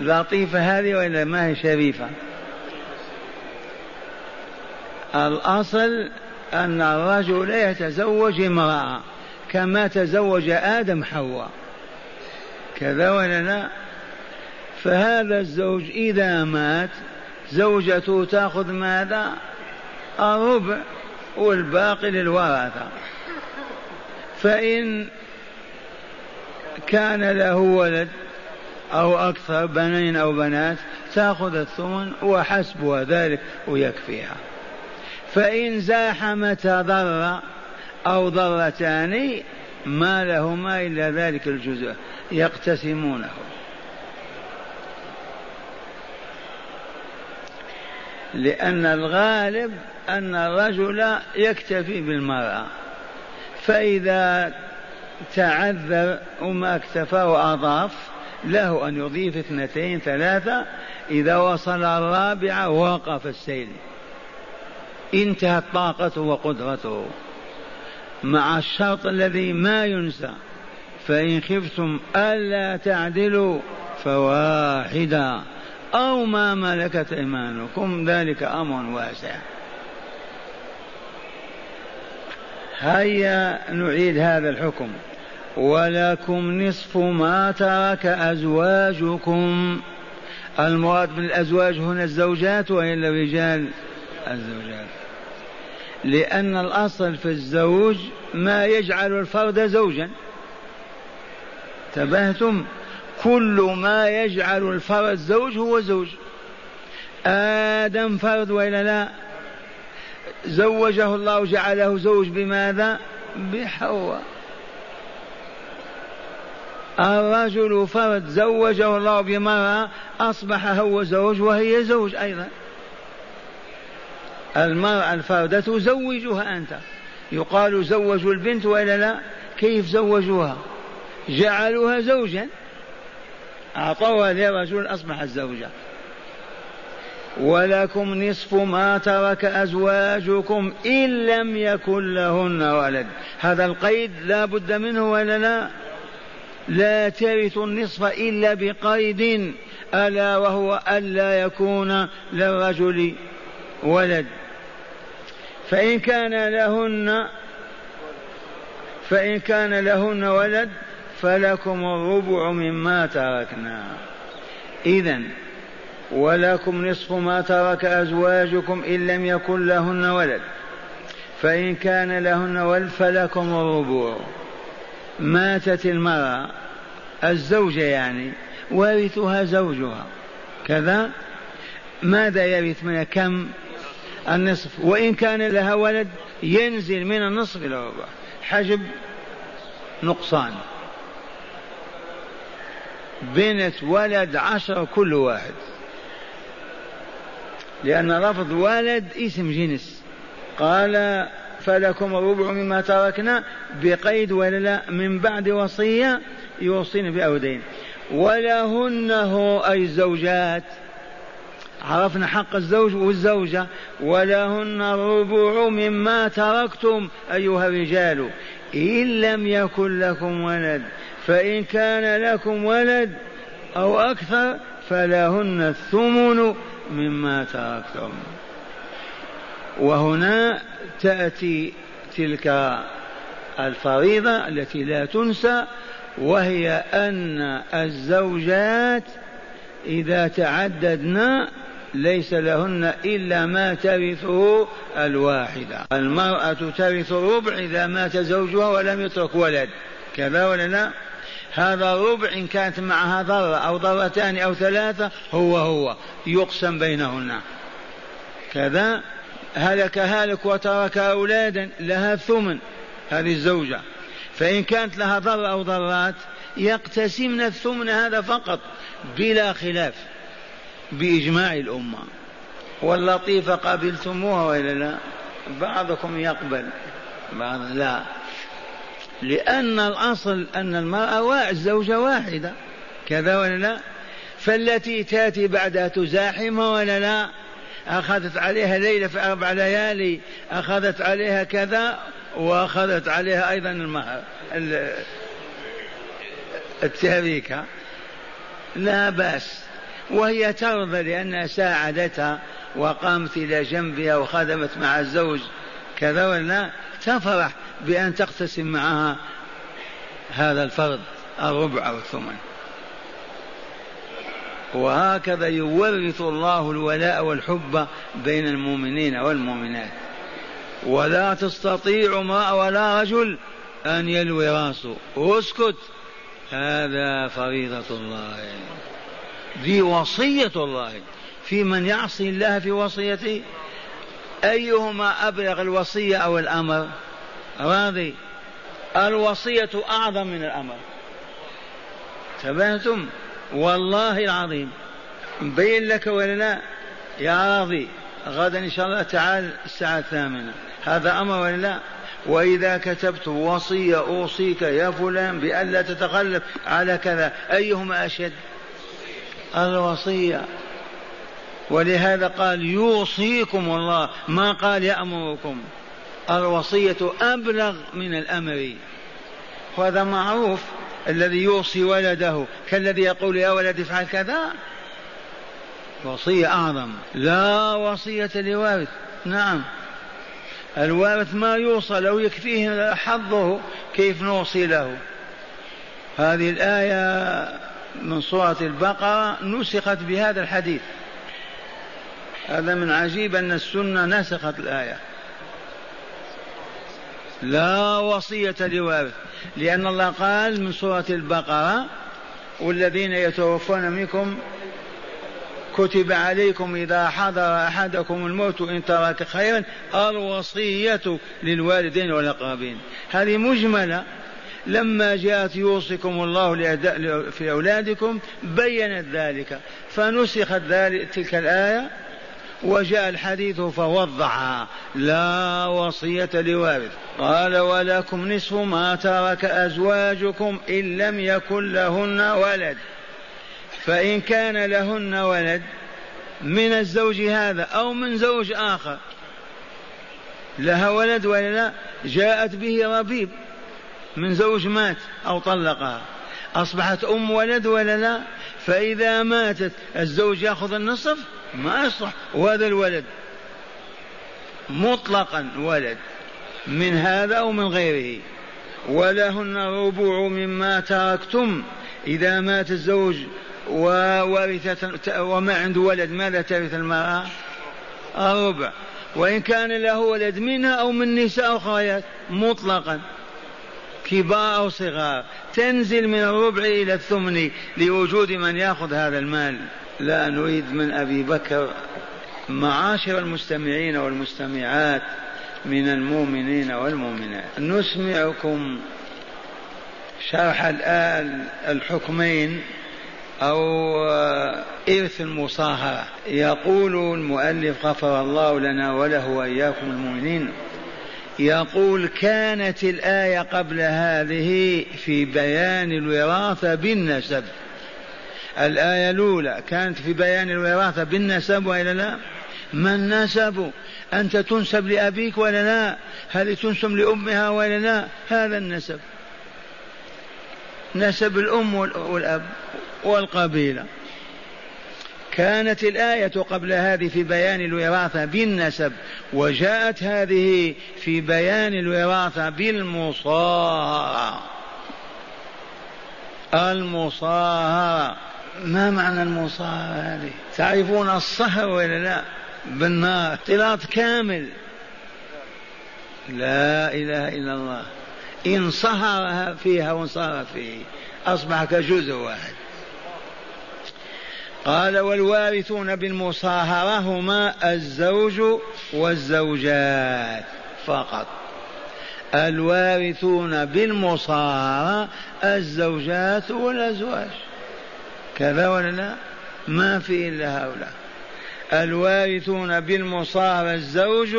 لطيفة 0.00 0.58
هذه 0.58 0.94
ولا 0.94 1.24
ما 1.24 1.46
هي 1.46 1.56
شريفة. 1.56 2.08
الأصل 5.14 6.10
أن 6.54 6.80
الرجل 6.80 7.50
يتزوج 7.50 8.40
امرأة 8.40 9.00
كما 9.50 9.86
تزوج 9.86 10.48
آدم 10.50 11.04
حواء. 11.04 11.50
كذا 12.76 13.10
ولا 13.10 13.42
لا؟ 13.42 13.68
فهذا 14.82 15.40
الزوج 15.40 15.82
إذا 15.82 16.44
مات 16.44 16.90
زوجته 17.52 18.24
تأخذ 18.24 18.72
ماذا؟ 18.72 19.32
الربع 20.20 20.78
والباقي 21.36 22.10
للورثة. 22.10 22.88
فإن 24.42 25.08
كان 26.86 27.30
له 27.30 27.56
ولد 27.56 28.08
أو 28.92 29.18
أكثر 29.18 29.66
بنين 29.66 30.16
أو 30.16 30.32
بنات 30.32 30.76
تأخذ 31.14 31.56
الثمن 31.56 32.12
وحسبها 32.22 33.04
ذلك 33.04 33.40
ويكفيها. 33.66 34.36
فإن 35.34 35.80
زاحمتا 35.80 36.82
ضر 36.82 37.40
أو 38.06 38.28
ضرتان 38.28 39.42
ما 39.86 40.24
لهما 40.24 40.82
إلا 40.82 41.10
ذلك 41.10 41.48
الجزء 41.48 41.94
يقتسمونه. 42.32 43.30
لأن 48.34 48.86
الغالب 48.86 49.72
أن 50.08 50.34
الرجل 50.34 51.18
يكتفي 51.36 52.00
بالمرأة. 52.00 52.66
فإذا 53.62 54.54
تعذر 55.34 56.18
وما 56.42 56.76
اكتفى 56.76 57.22
وأضاف 57.22 57.92
له 58.44 58.88
أن 58.88 58.96
يضيف 58.96 59.36
اثنتين 59.36 59.98
ثلاثة 59.98 60.66
إذا 61.10 61.36
وصل 61.36 61.84
الرابعة 61.84 62.68
وقف 62.70 63.26
السيل. 63.26 63.68
انتهت 65.14 65.64
طاقته 65.74 66.20
وقدرته. 66.20 67.06
مع 68.24 68.58
الشرط 68.58 69.06
الذي 69.06 69.52
ما 69.52 69.86
ينسى 69.86 70.30
فإن 71.06 71.40
خفتم 71.40 72.00
ألا 72.16 72.76
تعدلوا 72.76 73.58
فواحدة 74.04 75.40
أو 75.94 76.24
ما 76.24 76.54
ملكت 76.54 77.12
إيمانكم 77.12 78.04
ذلك 78.10 78.42
أمر 78.42 78.94
واسع. 78.96 79.36
هيا 82.78 83.72
نعيد 83.72 84.18
هذا 84.18 84.48
الحكم. 84.50 84.88
ولكم 85.58 86.62
نصف 86.62 86.96
ما 86.96 87.50
ترك 87.50 88.06
أزواجكم. 88.06 89.80
المراد 90.58 91.16
بالأزواج 91.16 91.78
هنا 91.78 92.04
الزوجات 92.04 92.70
وإلا 92.70 93.08
الرجال 93.08 93.68
الزوجات. 94.26 94.86
لأن 96.04 96.56
الأصل 96.56 97.16
في 97.16 97.26
الزوج 97.26 97.96
ما 98.34 98.66
يجعل 98.66 99.12
الفرد 99.12 99.66
زوجا. 99.66 100.10
تبهتم؟ 101.94 102.64
كل 103.22 103.74
ما 103.76 104.08
يجعل 104.08 104.62
الفرد 104.62 105.14
زوج 105.14 105.58
هو 105.58 105.80
زوج. 105.80 106.08
آدم 107.26 108.16
فرد 108.16 108.50
وإلا 108.50 108.82
لا؟ 108.82 109.08
زوجه 110.46 111.14
الله 111.14 111.44
جعله 111.44 111.98
زوج 111.98 112.28
بماذا؟ 112.28 112.98
بحواء. 113.36 114.22
الرجل 117.00 117.86
فرد 117.86 118.26
زوجه 118.26 118.96
الله 118.96 119.20
بمرأة 119.20 119.88
أصبح 120.20 120.66
هو 120.66 121.02
زوج 121.02 121.40
وهي 121.40 121.84
زوج 121.84 122.14
أيضا. 122.14 122.48
المرأة 124.56 125.14
الفردة 125.14 125.78
زوجها 125.78 126.56
أنت. 126.56 126.78
يقال 127.32 127.84
زوجوا 127.84 128.32
البنت 128.32 128.66
وإلا 128.66 128.96
لا؟ 128.96 129.18
كيف 129.58 129.86
زوجوها؟ 129.86 130.56
جعلوها 131.28 132.00
زوجا. 132.00 132.48
أعطوها 133.76 134.32
لرجل 134.32 134.86
أصبحت 134.86 135.28
زوجة 135.28 135.68
ولكم 137.40 138.22
نصف 138.22 138.54
ما 138.54 138.98
ترك 138.98 139.44
أزواجكم 139.44 140.72
إن 140.86 141.26
لم 141.26 141.56
يكن 141.56 142.14
لهن 142.14 142.62
ولد. 142.62 143.06
هذا 143.38 143.64
القيد 143.64 144.10
لا 144.24 144.44
بد 144.44 144.72
منه 144.72 145.10
ولا 145.10 145.38
لا؟ 145.38 145.68
لا 146.68 147.08
ترث 147.08 147.58
النصف 147.58 148.04
إلا 148.04 148.54
بقيد 148.54 149.54
ألا 149.94 150.36
وهو 150.36 150.80
ألا 150.90 151.40
يكون 151.40 152.08
للرجل 152.32 153.14
ولد. 153.82 154.26
فإن 155.70 155.98
كان 156.00 156.48
لهن 156.48 157.26
فإن 159.08 159.38
كان 159.38 159.74
لهن 159.74 160.24
ولد 160.24 160.70
فلكم 161.20 161.84
الربع 161.84 162.50
مما 162.50 163.06
تركنا. 163.06 163.82
إذا 164.86 165.20
ولكم 166.10 166.86
نصف 166.86 167.12
ما 167.12 167.40
ترك 167.40 167.84
أزواجكم 167.84 168.84
إن 168.84 169.06
لم 169.06 169.26
يكن 169.26 169.66
لهن 169.66 170.04
ولد. 170.04 170.40
فإن 171.42 171.74
كان 171.74 172.18
لهن 172.18 172.56
ولد 172.56 172.88
فلكم 172.88 173.48
الربوع 173.48 174.16
ماتت 175.20 175.86
المرأة 175.86 176.50
الزوجة 177.24 177.84
يعني 177.84 178.32
ورثها 178.70 179.44
زوجها. 179.44 180.06
كذا؟ 180.66 181.10
ماذا 182.02 182.46
يرث 182.46 182.84
منها؟ 182.84 183.04
كم؟ 183.04 183.48
النصف. 184.28 184.70
وإن 184.80 185.14
كان 185.14 185.42
لها 185.42 185.74
ولد 185.74 186.08
ينزل 186.42 187.04
من 187.04 187.22
النصف 187.22 187.56
إلى 187.56 187.66
الربع 187.76 188.04
حجب 188.42 188.80
نقصان. 190.02 190.54
بنت 193.22 193.82
ولد 193.82 194.36
عشر 194.36 194.86
كل 194.94 195.14
واحد. 195.14 195.54
لأن 197.84 198.12
لفظ 198.12 198.52
ولد 198.52 199.04
اسم 199.16 199.52
جنس. 199.52 200.02
قال 200.58 201.28
فلكم 201.68 202.16
الربع 202.16 202.52
مما 202.52 202.80
تركنا 202.80 203.44
بقيد 203.82 204.32
ولا 204.32 204.56
لا 204.56 204.90
من 204.90 205.18
بعد 205.18 205.48
وصية 205.48 206.20
يوصين 206.60 207.10
بأودين. 207.12 207.60
ولهن 208.12 209.10
هو 209.10 209.58
أي 209.60 209.82
الزوجات. 209.82 210.62
عرفنا 211.82 212.26
حق 212.26 212.56
الزوج 212.56 212.94
والزوجة. 212.94 213.66
ولهن 214.00 214.82
الربع 214.82 215.68
مما 215.68 216.28
تركتم 216.28 217.08
أيها 217.32 217.68
الرجال. 217.68 218.28
إن 218.74 219.20
لم 219.20 219.46
يكن 219.46 219.98
لكم 219.98 220.40
ولد 220.40 220.82
فإن 221.26 221.64
كان 221.64 222.22
لكم 222.22 222.64
ولد 222.64 223.12
أو 223.76 224.00
أكثر 224.00 224.56
فلهن 224.88 225.60
الثمن 225.60 226.54
مما 226.90 227.44
تركتم. 227.44 228.12
وهنا 229.78 230.62
تأتي 231.00 231.72
تلك 232.16 232.76
الفريضة 233.58 234.48
التي 234.48 234.84
لا 234.84 235.04
تنسى 235.04 235.64
وهي 236.18 236.84
أن 236.94 237.40
الزوجات 237.74 239.04
إذا 239.86 240.28
تعددن 240.28 241.46
ليس 241.94 242.32
لهن 242.32 242.94
إلا 243.04 243.46
ما 243.46 243.74
ترثه 243.74 244.68
الواحدة. 244.96 245.86
المرأة 245.92 246.52
ترث 246.52 247.12
الربع 247.12 247.58
إذا 247.58 247.86
مات 247.86 248.16
زوجها 248.16 248.68
ولم 248.68 249.00
يترك 249.00 249.34
ولد. 249.34 249.68
كذا 250.16 250.46
ولا 250.46 250.68
لا؟ 250.68 250.90
هذا 251.54 251.92
الربع 251.92 252.32
إن 252.32 252.46
كانت 252.46 252.80
معها 252.80 253.22
ضرة 253.22 253.56
أو 253.56 253.76
ضرتان 253.76 254.38
أو 254.38 254.54
ثلاثة 254.54 255.10
هو 255.32 255.56
هو 255.58 255.96
يقسم 256.26 256.78
بينهن. 256.78 257.32
كذا؟ 258.52 259.02
هلك 259.54 259.98
هالك 259.98 260.46
وترك 260.46 260.98
أولادا 260.98 261.70
لها 261.80 262.16
ثمن 262.16 262.58
هذه 263.10 263.32
الزوجة. 263.32 263.80
فإن 264.34 264.62
كانت 264.64 264.98
لها 264.98 265.18
ضر 265.18 265.50
أو 265.50 265.62
ضرات 265.62 266.14
يقتسمن 266.56 267.40
الثمن 267.40 267.88
هذا 267.88 268.20
فقط 268.20 268.60
بلا 269.16 269.52
خلاف 269.52 269.94
بإجماع 270.92 271.54
الأمة. 271.54 271.98
واللطيفة 272.82 273.54
قبلتموها 273.54 274.44
وإلا 274.44 274.74
لا؟ 274.74 274.98
بعضكم 275.60 276.20
يقبل 276.20 276.68
بعض 277.32 277.60
لا. 277.60 278.02
لأن 279.22 279.80
الأصل 279.80 280.46
أن 280.54 280.74
المرأة 280.74 281.50
الزوجة 281.50 282.00
واحدة 282.00 282.52
كذا 283.08 283.38
ولا 283.40 283.56
لا؟ 283.56 283.78
فالتي 284.38 285.04
تأتي 285.04 285.46
بعدها 285.46 285.88
تزاحمها 285.88 286.70
ولا 286.70 287.00
لا؟ 287.00 287.28
أخذت 287.88 288.36
عليها 288.36 288.78
ليلة 288.78 289.06
في 289.08 289.20
أربع 289.26 289.52
ليالي 289.52 290.20
أخذت 290.50 291.00
عليها 291.00 291.44
كذا 291.44 291.98
وأخذت 292.36 293.08
عليها 293.08 293.50
أيضا 293.50 293.70
المهر 293.70 294.22
التهريكة 296.82 297.64
لا 298.76 299.10
بأس. 299.10 299.60
وهي 300.10 300.52
ترضى 300.52 301.02
لأنها 301.02 301.46
ساعدتها 301.46 302.38
وقامت 302.76 303.36
إلى 303.36 303.62
جنبها 303.62 304.16
وخدمت 304.16 304.70
مع 304.78 305.00
الزوج. 305.00 305.40
كذا 305.98 306.26
ولا؟ 306.26 306.70
تفرح 307.02 307.52
بأن 307.80 308.14
تقتسم 308.14 308.66
معها 308.66 309.16
هذا 310.30 310.62
الفرض 310.62 311.00
الربع 311.42 311.88
أو 311.88 311.98
الثمن 311.98 312.36
وهكذا 314.74 315.48
يورث 315.48 316.20
الله 316.20 316.70
الولاء 316.70 317.24
والحب 317.24 317.86
بين 318.14 318.46
المؤمنين 318.46 319.16
والمؤمنات. 319.16 319.90
ولا 320.86 321.34
تستطيع 321.34 322.20
امرأة 322.20 322.54
ولا 322.54 323.02
رجل 323.02 323.38
أن 323.86 324.08
يلوي 324.08 324.48
راسه. 324.48 324.96
اسكت. 325.16 325.76
هذا 326.50 327.28
فريضة 327.28 327.84
الله. 327.90 328.52
دي 329.62 329.82
وصية 329.82 330.52
الله. 330.56 330.92
في 331.44 331.64
من 331.64 331.86
يعصي 331.86 332.28
الله 332.28 332.58
في 332.58 332.70
وصيته؟ 332.70 333.42
أيهما 334.44 335.28
أبلغ 335.28 335.60
الوصية 335.60 336.16
أو 336.16 336.38
الأمر؟ 336.38 336.88
راضي. 337.60 338.14
الوصية 338.96 339.70
أعظم 339.90 340.26
من 340.26 340.44
الأمر. 340.44 340.76
تبهتم. 342.42 343.06
والله 343.52 344.18
العظيم. 344.24 344.70
مبين 345.40 345.88
لك 345.88 346.06
ولا 346.06 346.34
لا؟ 346.36 346.58
يا 347.20 347.58
راضي 347.58 347.88
غدا 348.28 348.58
إن 348.58 348.70
شاء 348.70 348.86
الله 348.86 349.02
تعال 349.02 349.50
الساعة 349.64 349.98
الثامنة. 349.98 350.52
هذا 350.84 351.20
أمر 351.20 351.40
ولا 351.40 351.56
لا؟ 351.56 351.78
وإذا 352.26 352.78
كتبت 352.78 353.28
وصية 353.28 353.98
أوصيك 353.98 354.62
يا 354.62 354.90
فلان 354.90 355.40
بألا 355.40 355.82
تتغلب 355.82 356.42
على 356.66 356.98
كذا 356.98 357.32
أيهما 357.52 358.06
أشد؟ 358.06 358.32
الوصية. 359.56 360.44
ولهذا 361.70 362.26
قال 362.28 362.62
يوصيكم 362.62 363.70
الله 363.70 364.10
ما 364.28 364.52
قال 364.52 364.84
يأمركم. 364.84 365.62
الوصية 366.30 366.96
أبلغ 367.20 367.76
من 367.94 368.14
الأمر. 368.14 368.72
وهذا 369.76 370.04
معروف. 370.04 370.60
الذي 371.08 371.42
يوصي 371.42 371.84
ولده 371.84 372.44
كالذي 372.68 373.02
يقول 373.02 373.36
يا 373.36 373.50
ولد 373.50 373.80
افعل 373.80 374.06
كذا؟ 374.06 374.52
وصية 376.04 376.46
أعظم. 376.46 376.90
لا 377.14 377.74
وصية 377.74 378.30
لوارث. 378.34 378.88
نعم. 379.24 379.62
الوارث 380.78 381.34
ما 381.34 381.54
يوصى 381.54 382.00
لو 382.00 382.18
يكفيه 382.18 382.94
حظه 382.94 383.60
كيف 383.94 384.22
نوصي 384.22 384.66
له؟ 384.66 384.96
هذه 386.18 386.50
الآية 386.50 387.48
من 388.02 388.20
سورة 388.20 388.56
البقرة 388.60 389.44
نسخت 389.44 389.98
بهذا 389.98 390.42
الحديث. 390.42 390.80
هذا 392.48 392.74
من 392.74 392.90
عجيب 392.90 393.34
أن 393.34 393.52
السنة 393.52 394.06
نسخت 394.06 394.58
الآية. 394.58 394.96
لا 397.42 397.96
وصية 397.98 398.54
لوارث 398.60 399.12
لأن 399.56 399.86
الله 399.86 400.08
قال 400.08 400.64
من 400.64 400.72
سورة 400.72 401.04
البقرة 401.10 401.86
والذين 402.60 403.12
يتوفون 403.12 403.90
منكم 403.90 404.38
كتب 405.76 406.12
عليكم 406.12 406.74
إذا 406.74 407.08
حضر 407.08 407.66
أحدكم 407.66 408.26
الموت 408.26 408.60
إن 408.60 408.84
ترك 408.84 409.22
خيرا 409.22 409.62
الوصية 409.94 411.18
للوالدين 411.42 412.12
والأقربين. 412.12 412.78
هذه 413.10 413.36
مجملة. 413.36 414.04
لما 414.66 415.16
جاءت 415.16 415.56
يوصيكم 415.56 416.22
الله 416.22 416.76
في 417.30 417.50
أولادكم 417.50 418.18
بينت 418.42 419.06
ذلك. 419.12 419.60
فنسخت 419.90 420.62
ذلك 420.68 421.08
تلك 421.14 421.34
الآية 421.34 421.90
وجاء 422.62 423.08
الحديث 423.08 423.60
فوضعها 423.60 424.68
لا 424.94 425.66
وصية 425.66 426.30
لوارث. 426.34 426.92
قال 427.18 427.56
ولكم 427.56 428.32
نصف 428.32 428.52
ما 428.52 428.94
ترك 428.94 429.44
أزواجكم 429.44 430.60
إن 430.70 430.98
لم 430.98 431.20
يكن 431.20 431.72
لهن 431.72 432.20
ولد. 432.20 432.76
فإن 433.84 434.20
كان 434.20 434.64
لهن 434.64 435.14
ولد 435.14 435.62
من 436.40 436.72
الزوج 436.72 437.20
هذا 437.20 437.62
أو 437.62 437.92
من 437.92 438.18
زوج 438.18 438.52
آخر 438.52 438.98
لها 440.58 440.90
ولد 440.90 441.26
ولا 441.26 441.54
لا؟ 441.54 441.72
جاءت 442.04 442.54
به 442.54 442.98
ربيب 442.98 443.28
من 444.16 444.34
زوج 444.34 444.66
مات 444.66 444.96
أو 445.26 445.38
طلقها. 445.38 446.00
أصبحت 446.54 447.04
أم 447.04 447.30
ولد 447.30 447.66
ولا 447.66 447.96
لا؟ 447.96 448.20
فإذا 448.66 449.22
ماتت 449.22 449.72
الزوج 449.96 450.42
يأخذ 450.42 450.72
النصف؟ 450.72 451.18
ما 451.54 451.84
يصلح. 451.84 452.12
وهذا 452.34 452.66
الولد 452.66 453.04
مطلقا 454.70 455.50
ولد 455.58 455.96
من 456.66 456.96
هذا 456.96 457.34
أو 457.36 457.52
من 457.52 457.66
غيره. 457.66 458.20
ولهن 458.88 459.56
ربع 459.56 460.28
مما 460.28 460.80
تركتم. 460.80 461.62
إذا 462.06 462.40
مات 462.40 462.70
الزوج 462.70 463.16
وورثت 463.70 465.10
وما 465.18 465.54
عنده 465.54 465.80
ولد 465.80 466.10
ماذا 466.10 466.42
ترث 466.42 466.74
المرأة؟ 466.74 467.26
الربع. 468.18 468.72
وإن 469.16 469.40
كان 469.40 469.82
له 469.82 469.98
ولد 469.98 470.38
منها 470.38 470.74
أو 470.74 470.92
من 470.92 471.14
نساء 471.14 471.56
أخريات 471.56 472.04
مطلقا. 472.30 473.00
كبار 474.04 474.56
أو 474.56 474.68
صغار. 474.68 475.24
تنزل 475.54 476.08
من 476.08 476.18
الربع 476.18 476.62
إلى 476.62 476.94
الثمن 476.94 477.50
لوجود 477.76 478.32
من 478.32 478.56
يأخذ 478.56 478.94
هذا 478.94 479.18
المال. 479.18 479.58
لا 480.00 480.28
نريد 480.28 480.72
من 480.72 480.92
أبي 480.92 481.22
بكر 481.22 481.70
معاشر 482.48 483.18
المستمعين 483.18 483.96
والمستمعات 483.96 485.02
من 485.64 485.88
المؤمنين 485.88 486.72
والمؤمنات. 486.72 487.44
نسمعكم 487.58 488.80
شرح 490.30 490.64
الآن 490.64 491.44
الحكمين 491.68 492.60
أو 493.42 493.60
إرث 494.88 495.20
المصاهرة. 495.20 496.04
يقول 496.26 497.14
المؤلف 497.14 497.86
غفر 497.86 498.20
الله 498.20 498.60
لنا 498.60 498.92
وله 498.92 499.28
وإياكم 499.28 499.86
المؤمنين 499.86 500.52
يقول 501.38 502.08
كانت 502.08 502.84
الآية 502.84 503.38
قبل 503.40 503.80
هذه 503.80 504.84
في 505.04 505.24
بيان 505.24 505.92
الوراثة 505.92 506.74
بالنسب. 506.74 507.44
الآية 508.58 509.10
الأولى 509.10 509.62
كانت 509.68 509.98
في 509.98 510.12
بيان 510.12 510.50
الوراثة 510.50 511.04
بالنسب 511.04 511.66
وإلا 511.66 511.94
لا؟ 511.94 512.18
ما 512.72 512.94
النسب؟ 512.94 513.70
أنت 514.12 514.36
تنسب 514.36 514.86
لأبيك 514.86 515.38
ولا 515.38 515.62
لا؟ 515.62 515.96
هل 516.30 516.56
تنسب 516.56 516.90
لأمها 516.90 517.48
ولا 517.48 517.78
لا؟ 517.78 518.04
هذا 518.28 518.58
النسب. 518.58 519.00
نسب 520.94 521.38
الأم 521.38 521.74
والأب 521.74 522.42
والقبيلة. 523.04 523.84
كانت 525.32 525.84
الآية 525.84 526.42
قبل 526.50 526.72
هذه 526.72 527.08
في 527.08 527.22
بيان 527.22 527.60
الوراثة 527.60 528.24
بالنسب 528.24 528.92
وجاءت 529.32 530.02
هذه 530.02 530.74
في 531.00 531.20
بيان 531.20 531.74
الوراثة 531.74 532.48
بالمصاهرة. 532.48 534.42
المصاهرة. 536.54 538.16
ما 538.64 538.90
معنى 538.90 539.22
المصاهرة 539.22 540.00
هذه؟ 540.00 540.30
تعرفون 540.56 541.10
الصهر 541.10 541.68
ولا 541.68 541.98
لا؟ 541.98 542.22
بالنار 542.66 543.34
اختلاط 543.34 543.86
كامل. 543.86 544.48
لا 546.28 546.94
إله 546.94 547.28
إلا 547.28 547.54
الله. 547.54 547.82
إن 548.46 548.70
صهر 548.70 549.54
فيها 549.54 549.92
وانصهر 549.92 550.44
فيه 550.54 550.82
أصبح 551.26 551.64
كجزء 551.64 552.12
واحد. 552.12 552.52
قال 554.64 554.98
والوارثون 554.98 555.96
بالمصاهرة 555.96 556.98
هما 556.98 557.54
الزوج 557.72 558.42
والزوجات 558.92 560.44
فقط. 560.86 561.26
الوارثون 562.34 563.64
بالمصاهرة 563.64 565.08
الزوجات 565.44 566.50
والأزواج. 566.50 567.47
كذا 568.38 568.68
ولا 568.68 568.90
لا؟ 568.90 569.14
ما 569.68 569.98
في 569.98 570.28
إلا 570.28 570.58
هؤلاء. 570.58 570.92
الوارثون 571.72 572.80
بالمصاهرة 572.80 573.74
الزوج 573.74 574.36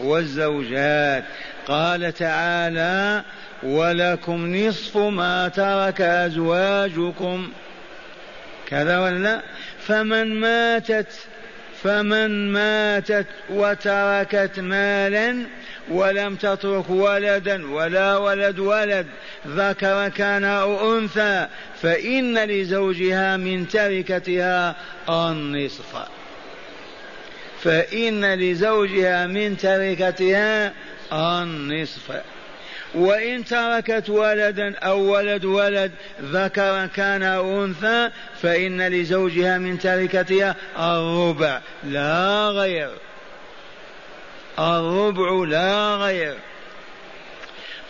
والزوجات. 0.00 1.24
قال 1.66 2.12
تعالى 2.12 3.24
ولكم 3.62 4.56
نصف 4.56 4.96
ما 4.96 5.48
ترك 5.48 6.00
أزواجكم. 6.00 7.52
كذا 8.68 8.98
ولا 8.98 9.40
فمن 9.86 10.40
ماتت 10.40 11.12
فمن 11.82 12.52
ماتت 12.52 13.26
وتركت 13.50 14.60
مالا 14.60 15.46
ولم 15.90 16.36
تترك 16.36 16.90
ولدا 16.90 17.72
ولا 17.72 18.16
ولد 18.16 18.58
ولد 18.58 19.06
ذكر 19.46 20.08
كان 20.08 20.44
أو 20.44 20.98
أنثى 20.98 21.46
فإن 21.82 22.38
لزوجها 22.38 23.36
من 23.36 23.68
تركتها 23.68 24.76
النصف. 25.08 25.96
فإن 27.62 28.34
لزوجها 28.34 29.26
من 29.26 29.56
تركتها 29.56 30.72
النصف. 31.12 32.20
وإن 32.94 33.44
تركت 33.44 34.10
ولدا 34.10 34.78
أو 34.78 35.12
ولد 35.12 35.44
ولد 35.44 35.92
ذكرا 36.22 36.86
كان 36.86 37.22
أو 37.22 37.64
أنثى 37.64 38.10
فإن 38.42 38.88
لزوجها 38.88 39.58
من 39.58 39.78
تركتها 39.78 40.56
الربع 40.78 41.60
لا 41.84 42.48
غير. 42.48 42.90
الربع 44.58 45.44
لا 45.48 45.96
غير. 45.96 46.34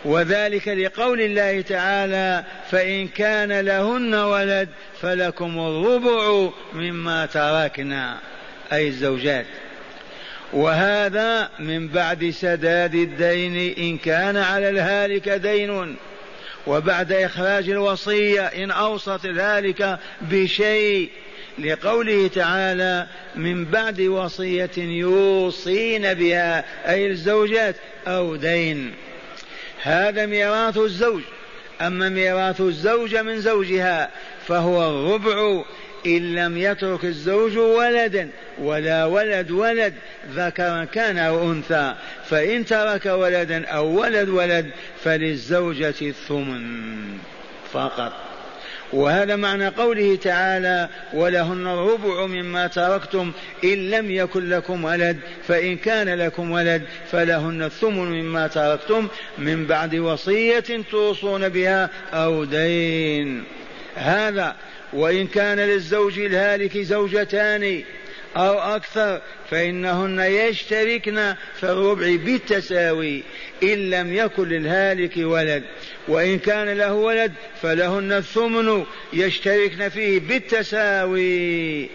وذلك 0.05 0.67
لقول 0.67 1.21
الله 1.21 1.61
تعالى 1.61 2.43
فإن 2.71 3.07
كان 3.07 3.59
لهن 3.59 4.15
ولد 4.15 4.69
فلكم 5.01 5.59
الربع 5.59 6.49
مما 6.73 7.25
تركنا. 7.25 8.17
أي 8.73 8.87
الزوجات. 8.87 9.45
وهذا 10.53 11.49
من 11.59 11.87
بعد 11.87 12.29
سداد 12.29 12.95
الدين 12.95 13.75
إن 13.77 13.97
كان 13.97 14.37
على 14.37 14.69
الهالك 14.69 15.29
دين. 15.29 15.95
وبعد 16.67 17.11
إخراج 17.11 17.69
الوصية 17.69 18.41
إن 18.41 18.71
أوصت 18.71 19.25
ذلك 19.25 19.99
بشيء 20.21 21.09
لقوله 21.59 22.27
تعالى 22.27 23.07
من 23.35 23.65
بعد 23.65 24.01
وصية 24.01 24.77
يوصين 24.77 26.13
بها 26.13 26.65
أي 26.93 27.07
الزوجات 27.07 27.75
أو 28.07 28.35
دين. 28.35 28.93
هذا 29.81 30.25
ميراث 30.25 30.77
الزوج. 30.77 31.21
أما 31.81 32.09
ميراث 32.09 32.61
الزوجة 32.61 33.21
من 33.21 33.41
زوجها 33.41 34.09
فهو 34.47 34.89
الربع 34.89 35.63
إن 36.05 36.35
لم 36.35 36.57
يترك 36.57 37.05
الزوج 37.05 37.57
ولدا 37.57 38.29
ولا 38.59 39.05
ولد 39.05 39.51
ولد 39.51 39.93
ذكرا 40.33 40.85
كان 40.85 41.17
أو 41.17 41.51
أنثى. 41.51 41.95
فإن 42.25 42.65
ترك 42.65 43.05
ولدا 43.05 43.67
أو 43.67 44.01
ولد 44.01 44.29
ولد 44.29 44.71
فللزوجة 45.03 45.95
الثمن 46.01 47.17
فقط. 47.73 48.30
وهذا 48.93 49.35
معنى 49.35 49.67
قوله 49.67 50.15
تعالى 50.15 50.89
ولهن 51.13 51.67
الربع 51.67 52.25
مما 52.25 52.67
تركتم 52.67 53.31
إن 53.63 53.89
لم 53.89 54.11
يكن 54.11 54.49
لكم 54.49 54.83
ولد 54.83 55.17
فإن 55.47 55.77
كان 55.77 56.09
لكم 56.09 56.51
ولد 56.51 56.83
فلهن 57.11 57.63
الثمن 57.63 58.21
مما 58.21 58.47
تركتم 58.47 59.07
من 59.37 59.65
بعد 59.65 59.95
وصية 59.95 60.63
توصون 60.91 61.49
بها 61.49 61.89
أو 62.13 62.43
دين. 62.43 63.43
هذا 63.95 64.55
وإن 64.93 65.27
كان 65.27 65.59
للزوج 65.59 66.19
الهالك 66.19 66.77
زوجتان 66.77 67.83
أو 68.37 68.59
أكثر 68.75 69.21
فإنهن 69.49 70.19
يشتركن 70.19 71.33
في 71.59 71.63
الربع 71.63 72.15
بالتساوي 72.15 73.23
إن 73.63 73.89
لم 73.89 74.13
يكن 74.13 74.47
للهالك 74.47 75.13
ولد. 75.17 75.63
وإن 76.07 76.39
كان 76.39 76.77
له 76.77 76.93
ولد 76.93 77.33
فلهن 77.61 78.11
الثمن 78.11 78.85
يشتركن 79.13 79.89
فيه 79.89 80.19
بالتساوي. 80.19 81.89